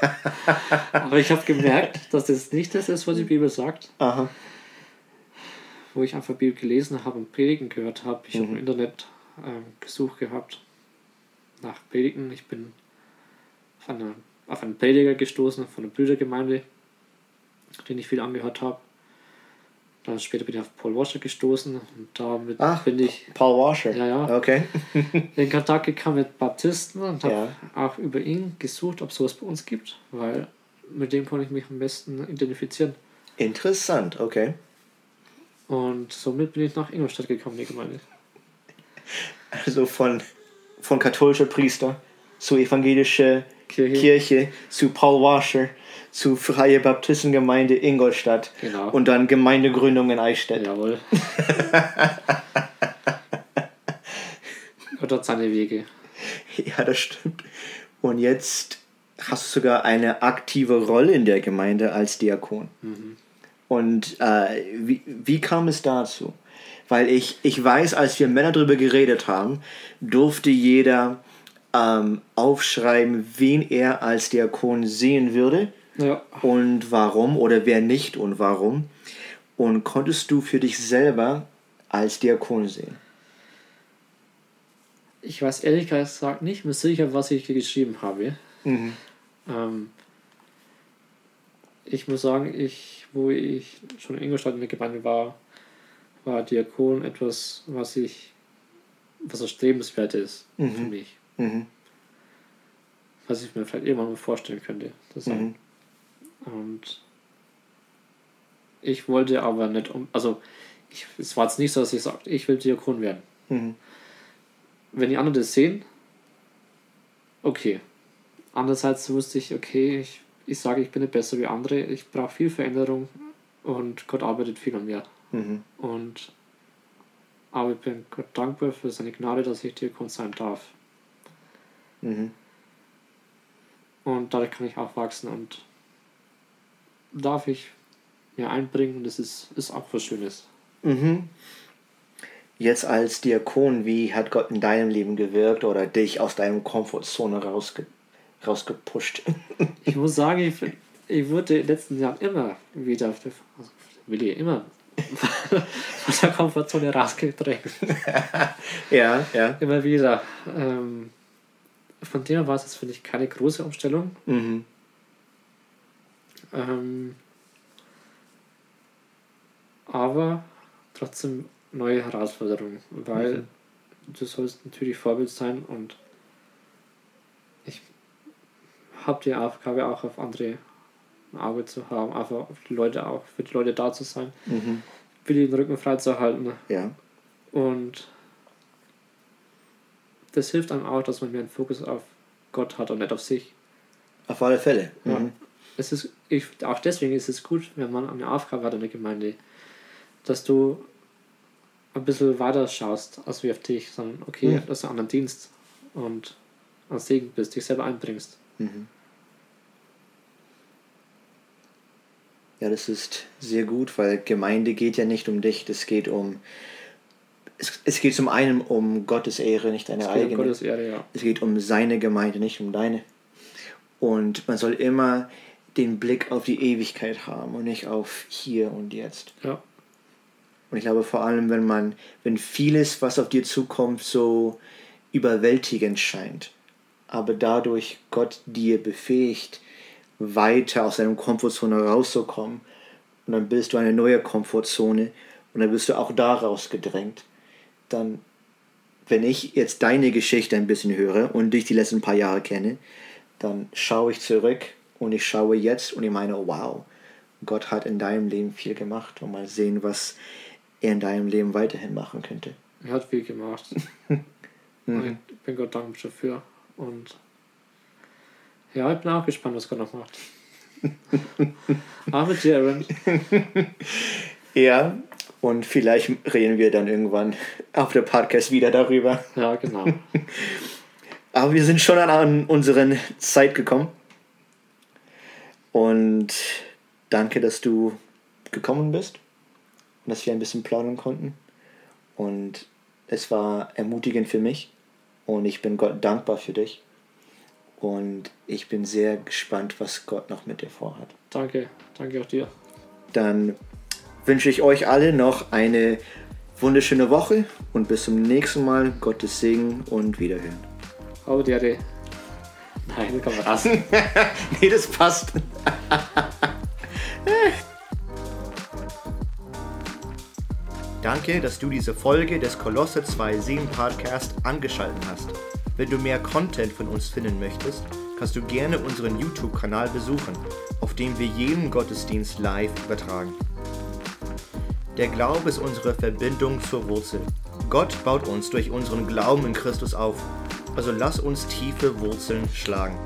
Aber 0.92 1.18
ich 1.18 1.30
habe 1.30 1.44
gemerkt, 1.44 2.12
dass 2.12 2.26
das 2.26 2.50
nicht 2.50 2.74
das 2.74 2.88
ist, 2.88 3.06
was 3.06 3.16
die 3.16 3.22
Bibel 3.22 3.48
sagt. 3.48 3.90
Aha. 3.98 4.28
Wo 5.94 6.02
ich 6.02 6.16
einfach 6.16 6.34
Bibel 6.34 6.58
gelesen 6.60 7.04
habe 7.04 7.18
und 7.18 7.30
Predigen 7.30 7.68
gehört 7.68 8.04
habe. 8.04 8.24
Ich 8.26 8.34
habe 8.34 8.46
Mhm. 8.46 8.52
im 8.54 8.58
Internet 8.58 9.06
ähm, 9.46 9.62
gesucht 9.78 10.18
gehabt 10.18 10.60
nach 11.62 11.78
Predigen. 11.90 12.30
Ich 12.32 12.44
bin 12.46 12.72
auf, 13.80 13.88
eine, 13.90 14.14
auf 14.46 14.62
einen 14.62 14.76
Prediger 14.76 15.14
gestoßen 15.14 15.66
von 15.66 15.84
der 15.84 15.90
Brüdergemeinde, 15.90 16.62
den 17.88 17.98
ich 17.98 18.06
viel 18.08 18.20
angehört 18.20 18.60
habe. 18.60 18.78
Dann 20.04 20.20
später 20.20 20.44
bin 20.44 20.54
ich 20.54 20.60
auf 20.60 20.76
Paul 20.76 20.94
Washer 20.94 21.18
gestoßen 21.18 21.74
und 21.76 22.08
damit 22.14 22.60
Ach. 22.60 22.84
bin 22.84 22.96
ich 23.00 23.26
Paul 23.34 23.58
Washer. 23.60 23.90
Ja, 23.96 24.06
ja. 24.06 24.36
Okay. 24.36 24.62
in 25.36 25.50
Kontakt 25.50 25.86
gekommen 25.86 26.16
mit 26.16 26.38
Baptisten 26.38 27.02
und 27.02 27.24
habe 27.24 27.34
Ja. 27.34 27.48
auch 27.74 27.98
über 27.98 28.20
ihn 28.20 28.54
gesucht, 28.60 29.02
ob 29.02 29.10
es 29.10 29.16
sowas 29.16 29.34
bei 29.34 29.46
uns 29.46 29.66
gibt, 29.66 29.96
weil 30.12 30.46
mit 30.90 31.12
dem 31.12 31.26
konnte 31.26 31.44
ich 31.44 31.50
mich 31.50 31.64
am 31.70 31.80
besten 31.80 32.22
identifizieren. 32.28 32.94
Interessant, 33.36 34.20
okay. 34.20 34.54
Und 35.66 36.12
somit 36.12 36.52
bin 36.52 36.62
ich 36.64 36.76
nach 36.76 36.92
Ingolstadt 36.92 37.26
gekommen, 37.26 37.56
die 37.56 37.64
Gemeinde. 37.66 37.98
Also 39.64 39.86
von, 39.86 40.22
von 40.80 40.98
katholischer 40.98 41.46
Priester 41.46 41.96
zu 42.38 42.56
evangelischer 42.56 43.42
Kirche. 43.68 44.00
Kirche, 44.00 44.48
zu 44.68 44.90
Paul 44.90 45.22
Washer, 45.22 45.68
zu 46.12 46.36
Freie 46.36 46.80
Baptistengemeinde 46.80 47.76
Ingolstadt 47.76 48.52
Genau. 48.60 48.90
und 48.90 49.08
dann 49.08 49.26
Gemeindegründung 49.26 50.10
in 50.10 50.18
Eichstätt. 50.18 50.66
Jawohl. 50.66 50.98
Gott 55.00 55.12
hat 55.12 55.24
seine 55.24 55.50
Wege. 55.50 55.84
Ja, 56.56 56.84
das 56.84 56.98
stimmt. 56.98 57.42
Und 58.00 58.18
jetzt 58.18 58.78
hast 59.30 59.54
du 59.54 59.60
sogar 59.60 59.84
eine 59.84 60.22
aktive 60.22 60.86
Rolle 60.86 61.12
in 61.12 61.24
der 61.24 61.40
Gemeinde 61.40 61.92
als 61.92 62.18
Diakon. 62.18 62.68
Und 63.68 64.16
äh, 64.20 64.64
wie, 64.78 65.02
wie 65.06 65.40
kam 65.40 65.68
es 65.68 65.82
dazu? 65.82 66.32
Weil 66.88 67.08
ich, 67.08 67.38
ich 67.42 67.62
weiß, 67.62 67.94
als 67.94 68.18
wir 68.20 68.28
Männer 68.28 68.52
darüber 68.52 68.76
geredet 68.76 69.26
haben, 69.26 69.60
durfte 70.00 70.50
jeder 70.50 71.22
ähm, 71.74 72.20
aufschreiben, 72.34 73.26
wen 73.36 73.68
er 73.68 74.02
als 74.02 74.30
Diakon 74.30 74.86
sehen 74.86 75.34
würde 75.34 75.72
Ja, 75.96 76.22
und 76.42 76.90
warum 76.90 77.36
oder 77.36 77.66
wer 77.66 77.80
nicht 77.80 78.16
und 78.16 78.38
warum. 78.38 78.84
Und 79.56 79.84
konntest 79.84 80.30
du 80.30 80.40
für 80.40 80.60
dich 80.60 80.78
selber 80.78 81.46
als 81.88 82.20
Diakon 82.20 82.68
sehen? 82.68 82.96
ich 85.26 85.42
weiß 85.42 85.60
ehrlich 85.64 85.88
gesagt 85.88 86.42
nicht 86.42 86.64
mehr 86.64 86.74
sicher, 86.74 87.12
was 87.12 87.30
ich 87.30 87.46
hier 87.46 87.54
geschrieben 87.54 88.00
habe. 88.00 88.36
Ähm, 89.48 89.90
ich 91.84 92.08
muss 92.08 92.22
sagen, 92.22 92.58
ich, 92.58 93.06
wo 93.12 93.30
ich 93.30 93.80
schon 93.98 94.16
in 94.16 94.24
Ingolstadt 94.24 94.54
in 94.54 94.60
der 94.60 94.68
Gemeinde 94.68 95.04
war, 95.04 95.36
war 96.26 96.42
Diakon 96.42 97.04
etwas, 97.04 97.62
was 97.66 97.96
ich, 97.96 98.32
was 99.20 99.40
erstrebenswert 99.40 100.14
ist 100.14 100.46
für 100.56 100.64
mich. 100.64 101.16
Mhm. 101.36 101.66
Was 103.28 103.42
ich 103.42 103.54
mir 103.54 103.64
vielleicht 103.64 103.86
irgendwann 103.86 104.10
mal 104.10 104.16
vorstellen 104.16 104.62
könnte. 104.62 104.92
sein. 105.14 105.54
Und 106.44 107.00
ich 108.82 109.08
wollte 109.08 109.42
aber 109.42 109.68
nicht 109.68 109.90
um, 109.90 110.08
also 110.12 110.40
ich, 110.90 111.06
es 111.18 111.36
war 111.36 111.44
jetzt 111.44 111.58
nicht 111.58 111.72
so, 111.72 111.80
dass 111.80 111.92
ich 111.92 112.02
sagte, 112.02 112.30
ich 112.30 112.46
will 112.48 112.56
Diakon 112.56 113.00
werden. 113.00 113.22
Mhm. 113.48 113.74
Wenn 114.92 115.10
die 115.10 115.16
anderen 115.16 115.34
das 115.34 115.52
sehen, 115.52 115.84
okay. 117.42 117.80
Andererseits 118.52 119.10
wusste 119.10 119.38
ich, 119.38 119.54
okay, 119.54 120.00
ich, 120.00 120.22
ich 120.46 120.58
sage, 120.58 120.80
ich 120.82 120.90
bin 120.90 121.02
nicht 121.02 121.12
besser 121.12 121.38
wie 121.38 121.46
andere, 121.46 121.80
ich 121.80 122.10
brauche 122.10 122.34
viel 122.34 122.50
Veränderung 122.50 123.08
und 123.62 124.06
Gott 124.06 124.22
arbeitet 124.22 124.58
viel 124.58 124.74
an 124.74 124.86
mir. 124.86 125.02
Mhm. 125.36 125.62
Und 125.78 126.32
aber 127.52 127.72
ich 127.72 127.78
bin 127.78 128.04
Gott 128.10 128.26
dankbar 128.34 128.72
für 128.72 128.90
seine 128.90 129.12
Gnade, 129.12 129.42
dass 129.42 129.64
ich 129.64 129.74
Diakon 129.74 130.08
sein 130.08 130.32
darf. 130.32 130.68
Mhm. 132.02 132.32
Und 134.04 134.34
dadurch 134.34 134.50
kann 134.50 134.66
ich 134.66 134.76
auch 134.76 134.94
wachsen 134.94 135.28
und 135.28 135.62
darf 137.12 137.48
ich 137.48 137.70
mir 138.36 138.50
einbringen 138.50 138.98
und 138.98 139.04
das 139.04 139.18
ist, 139.18 139.48
ist 139.56 139.70
auch 139.70 139.86
was 139.92 140.02
Schönes. 140.02 140.46
Mhm. 140.82 141.28
Jetzt 142.58 142.84
als 142.84 143.20
Diakon, 143.20 143.84
wie 143.84 144.14
hat 144.14 144.30
Gott 144.30 144.50
in 144.50 144.60
deinem 144.60 144.90
Leben 144.90 145.16
gewirkt 145.16 145.64
oder 145.64 145.86
dich 145.86 146.20
aus 146.20 146.36
deinem 146.36 146.62
Komfortzone 146.62 147.42
rausge 147.42 147.86
rausgepusht? 148.46 149.22
Ich 149.84 149.96
muss 149.96 150.14
sagen, 150.14 150.40
ich, 150.40 150.54
ich 151.08 151.30
wurde 151.30 151.54
in 151.54 151.60
den 151.62 151.68
letzten 151.68 152.00
Jahren 152.00 152.18
immer 152.18 152.56
wieder 152.74 153.08
auf 153.08 153.20
der, 153.20 153.32
also 153.56 153.70
will 154.06 154.22
ich 154.22 154.36
immer 154.36 154.66
aus 156.08 156.20
der 156.20 156.30
Komfortzone 156.30 156.92
rausgedrängt. 156.92 157.72
ja, 158.90 159.24
ja. 159.32 159.56
Immer 159.60 159.82
wieder. 159.82 160.22
Ähm, 160.56 161.10
von 162.02 162.24
dem 162.24 162.36
her 162.36 162.46
war 162.46 162.56
es 162.56 162.62
jetzt, 162.62 162.76
finde 162.76 162.94
ich, 162.94 163.02
keine 163.02 163.26
große 163.26 163.64
Umstellung. 163.64 164.16
Mhm. 164.26 164.64
Ähm, 166.52 167.16
aber 169.86 170.44
trotzdem 170.94 171.46
neue 171.72 172.02
Herausforderungen, 172.02 172.82
weil 172.90 173.44
du 174.06 174.24
sollst 174.24 174.64
natürlich 174.64 174.96
Vorbild 174.96 175.30
sein 175.30 175.62
und 175.66 175.96
ich 177.64 177.82
habe 179.04 179.22
die 179.24 179.34
Aufgabe 179.34 179.86
auch 179.86 180.04
auf 180.04 180.18
andere 180.18 180.58
Arbeit 181.38 181.68
zu 181.68 181.88
haben, 181.90 182.12
einfach 182.12 182.36
auf 182.50 182.58
die 182.68 182.74
Leute 182.74 183.06
auch, 183.06 183.24
für 183.36 183.42
die 183.42 183.52
Leute 183.52 183.72
da 183.74 183.92
zu 183.92 184.04
sein, 184.04 184.32
Mhm. 184.46 184.82
für 185.24 185.34
die 185.34 185.46
den 185.46 185.54
Rücken 185.54 185.76
frei 185.78 185.96
zu 185.96 186.18
halten 186.18 186.52
Ja. 186.68 186.90
und 187.52 188.08
das 190.32 190.50
hilft 190.50 190.72
einem 190.72 190.86
auch, 190.86 191.02
dass 191.02 191.20
man 191.20 191.32
mehr 191.32 191.40
einen 191.40 191.50
Fokus 191.50 191.82
auf 191.82 192.02
Gott 192.52 192.78
hat 192.78 192.90
und 192.90 192.98
nicht 192.98 193.12
auf 193.12 193.20
sich. 193.20 193.52
Auf 194.28 194.42
alle 194.42 194.58
Fälle. 194.58 194.92
Ja. 195.04 195.18
Mhm. 195.18 195.32
Es 195.78 195.92
ist, 195.92 196.10
ich, 196.28 196.46
auch 196.64 196.78
deswegen 196.78 197.14
ist 197.14 197.28
es 197.28 197.42
gut, 197.42 197.70
wenn 197.76 197.90
man 197.92 198.08
eine 198.08 198.30
Aufgabe 198.30 198.64
hat 198.64 198.74
in 198.74 198.80
der 198.80 198.88
Gemeinde, 198.88 199.34
dass 200.24 200.42
du 200.44 200.82
ein 201.94 202.04
bisschen 202.04 202.38
weiter 202.38 202.66
schaust 202.68 203.20
als 203.26 203.42
wie 203.42 203.50
auf 203.50 203.58
dich, 203.60 203.90
sondern 203.90 204.22
okay, 204.26 204.54
Ja. 204.54 204.60
dass 204.60 204.82
du 204.82 204.88
an 204.88 204.96
den 204.96 205.08
Dienst 205.08 205.50
und 205.94 206.36
an 206.90 206.98
Segen 206.98 207.30
bist, 207.34 207.54
dich 207.56 207.64
selber 207.64 207.84
einbringst. 207.84 208.36
Mhm. 208.58 208.88
Ja, 212.66 212.70
das 212.70 212.88
ist 212.88 213.26
sehr 213.38 213.62
gut, 213.62 213.96
weil 213.96 214.20
Gemeinde 214.24 214.74
geht 214.74 214.96
ja 214.96 215.04
nicht 215.04 215.28
um 215.28 215.40
dich, 215.40 215.64
das 215.66 215.86
geht 215.86 216.08
um. 216.08 216.40
Es, 217.58 217.78
es 217.84 218.00
geht 218.00 218.12
zum 218.12 218.28
einen 218.28 218.60
um 218.60 219.06
Gottes 219.06 219.38
Ehre, 219.38 219.70
nicht 219.70 219.88
deine 219.88 220.02
Es 220.02 220.08
geht 220.08 220.16
um 220.16 220.22
eigene. 220.22 220.36
Gottes 220.42 220.62
Ehre, 220.62 220.88
ja. 220.88 221.04
Es 221.14 221.22
geht 221.22 221.42
um 221.42 221.60
seine 221.60 222.00
Gemeinde, 222.00 222.40
nicht 222.40 222.60
um 222.60 222.72
deine. 222.72 223.04
Und 224.00 224.48
man 224.48 224.58
soll 224.58 224.72
immer 224.72 225.30
den 225.76 226.00
Blick 226.00 226.32
auf 226.32 226.44
die 226.44 226.60
Ewigkeit 226.60 227.28
haben 227.28 227.54
und 227.54 227.62
nicht 227.62 227.86
auf 227.86 228.26
hier 228.28 228.72
und 228.72 228.92
jetzt. 228.92 229.32
Ja, 229.44 229.62
Und 230.72 230.78
ich 230.78 230.82
glaube 230.82 231.04
vor 231.04 231.22
allem, 231.24 231.48
wenn 231.48 231.64
man, 231.64 231.94
wenn 232.24 232.36
vieles, 232.36 233.00
was 233.00 233.20
auf 233.20 233.28
dir 233.28 233.44
zukommt, 233.44 234.02
so 234.02 234.58
überwältigend 235.12 236.00
scheint, 236.00 236.50
aber 237.06 237.32
dadurch 237.32 237.98
Gott 238.10 238.40
dir 238.44 238.82
befähigt, 238.82 239.60
weiter 240.18 240.84
aus 240.84 240.96
deiner 240.96 241.14
Komfortzone 241.14 241.82
rauszukommen, 241.82 242.60
und 243.26 243.32
dann 243.32 243.48
bist 243.48 243.72
du 243.72 243.76
eine 243.76 243.92
neue 243.92 244.20
Komfortzone 244.20 245.10
und 245.52 245.60
dann 245.60 245.72
wirst 245.72 245.88
du 245.88 245.98
auch 245.98 246.12
da 246.12 246.34
rausgedrängt, 246.34 247.24
dann, 247.88 248.20
wenn 249.08 249.24
ich 249.24 249.54
jetzt 249.54 249.82
deine 249.82 250.12
Geschichte 250.12 250.56
ein 250.56 250.66
bisschen 250.66 250.96
höre 250.96 251.34
und 251.34 251.50
dich 251.50 251.64
die 251.64 251.74
letzten 251.74 252.00
paar 252.00 252.14
Jahre 252.14 252.40
kenne, 252.40 252.78
dann 253.38 253.68
schaue 253.72 254.12
ich 254.12 254.20
zurück 254.20 254.66
und 254.98 255.12
ich 255.12 255.26
schaue 255.26 255.56
jetzt 255.56 255.92
und 255.92 256.04
ich 256.04 256.10
meine, 256.10 256.34
wow, 256.46 256.84
Gott 257.44 257.70
hat 257.70 257.84
in 257.84 257.98
deinem 257.98 258.28
Leben 258.28 258.52
viel 258.52 258.74
gemacht 258.74 259.20
und 259.22 259.32
mal 259.32 259.46
sehen, 259.46 259.82
was 259.82 260.16
er 260.80 260.92
in 260.92 261.00
deinem 261.00 261.26
Leben 261.26 261.52
weiterhin 261.52 261.94
machen 261.94 262.22
könnte. 262.22 262.54
er 262.84 262.94
hat 262.94 263.04
viel 263.04 263.24
gemacht. 263.24 263.64
Und 264.86 265.18
ich 265.28 265.36
bin 265.38 265.56
Gott 265.56 265.74
dankbar 265.74 266.00
dafür. 266.00 266.42
Und 266.76 267.16
ja, 268.74 268.92
ich 268.92 268.98
bin 268.98 269.10
auch 269.10 269.26
gespannt, 269.26 269.56
was 269.56 269.68
Gott 269.68 269.78
noch 269.78 269.92
macht. 269.92 270.18
Dir, 272.42 272.58
Aaron. 272.58 272.84
Ja, 274.54 274.96
und 275.42 275.66
vielleicht 275.66 276.10
reden 276.32 276.56
wir 276.56 276.70
dann 276.70 276.88
irgendwann 276.88 277.36
auf 277.74 277.92
der 277.92 278.00
Podcast 278.00 278.50
wieder 278.50 278.70
darüber. 278.70 279.22
Ja, 279.36 279.56
genau. 279.56 279.84
Aber 281.34 281.52
wir 281.52 281.62
sind 281.62 281.80
schon 281.80 281.98
an, 281.98 282.08
an 282.08 282.44
unseren 282.46 282.98
Zeit 283.18 283.54
gekommen. 283.54 283.88
Und 285.72 286.34
danke, 287.10 287.40
dass 287.40 287.60
du 287.60 287.92
gekommen 288.50 288.92
bist 288.92 289.18
und 290.06 290.10
dass 290.10 290.24
wir 290.24 290.32
ein 290.32 290.38
bisschen 290.38 290.62
plaudern 290.62 290.96
konnten. 290.96 291.34
Und 292.16 292.66
es 293.08 293.30
war 293.30 293.68
ermutigend 293.74 294.28
für 294.28 294.38
mich 294.38 294.72
und 295.26 295.44
ich 295.44 295.60
bin 295.60 295.76
Gott 295.76 296.02
dankbar 296.02 296.38
für 296.38 296.54
dich. 296.54 296.82
Und 297.78 298.30
ich 298.46 298.68
bin 298.68 298.84
sehr 298.84 299.16
gespannt, 299.18 299.78
was 299.78 300.06
Gott 300.06 300.30
noch 300.30 300.46
mit 300.46 300.62
dir 300.62 300.70
vorhat. 300.70 301.08
Danke, 301.30 301.68
danke 301.98 302.20
auch 302.20 302.26
dir. 302.26 302.48
Dann 303.12 303.56
wünsche 304.24 304.48
ich 304.48 304.62
euch 304.62 304.88
alle 304.88 305.12
noch 305.12 305.52
eine 305.52 305.98
wunderschöne 306.60 307.10
Woche 307.10 307.44
und 307.72 307.88
bis 307.88 308.04
zum 308.04 308.22
nächsten 308.22 308.64
Mal. 308.64 308.92
Gottes 309.00 309.40
Segen 309.40 309.84
und 309.90 310.18
Wiederhören. 310.18 310.58
Die 311.44 311.50
Ehre. 311.50 311.78
Nein, 312.96 313.14
das 313.14 313.22
kann 313.22 313.36
man 313.36 313.46
raus. 313.46 313.64
nee, 314.60 314.68
das 314.68 314.86
passt. 314.86 315.32
Danke, 321.02 321.40
dass 321.40 321.58
du 321.58 321.68
diese 321.68 321.94
Folge 321.94 322.38
des 322.38 322.58
Kolosse 322.58 323.00
2.7 323.00 323.66
Podcast 323.66 324.34
angeschaltet 324.42 325.04
hast. 325.08 325.30
Wenn 325.76 325.90
du 325.90 325.98
mehr 325.98 326.18
Content 326.18 326.72
von 326.72 326.88
uns 326.88 327.08
finden 327.08 327.38
möchtest, 327.38 327.84
kannst 328.18 328.34
du 328.34 328.40
gerne 328.40 328.78
unseren 328.78 329.18
YouTube-Kanal 329.20 329.90
besuchen, 329.90 330.32
auf 330.80 330.94
dem 330.94 331.18
wir 331.18 331.26
jeden 331.26 331.70
Gottesdienst 331.70 332.38
live 332.38 332.70
übertragen. 332.86 333.34
Der 334.96 335.08
Glaube 335.08 335.50
ist 335.50 335.58
unsere 335.58 335.92
Verbindung 335.92 336.62
zur 336.62 336.88
Wurzel. 336.88 337.20
Gott 337.68 337.94
baut 338.04 338.26
uns 338.26 338.48
durch 338.48 338.70
unseren 338.70 339.06
Glauben 339.06 339.44
in 339.44 339.52
Christus 339.52 339.92
auf. 339.92 340.16
Also 340.76 340.92
lass 340.92 341.20
uns 341.20 341.46
tiefe 341.46 342.00
Wurzeln 342.00 342.48
schlagen. 342.54 342.96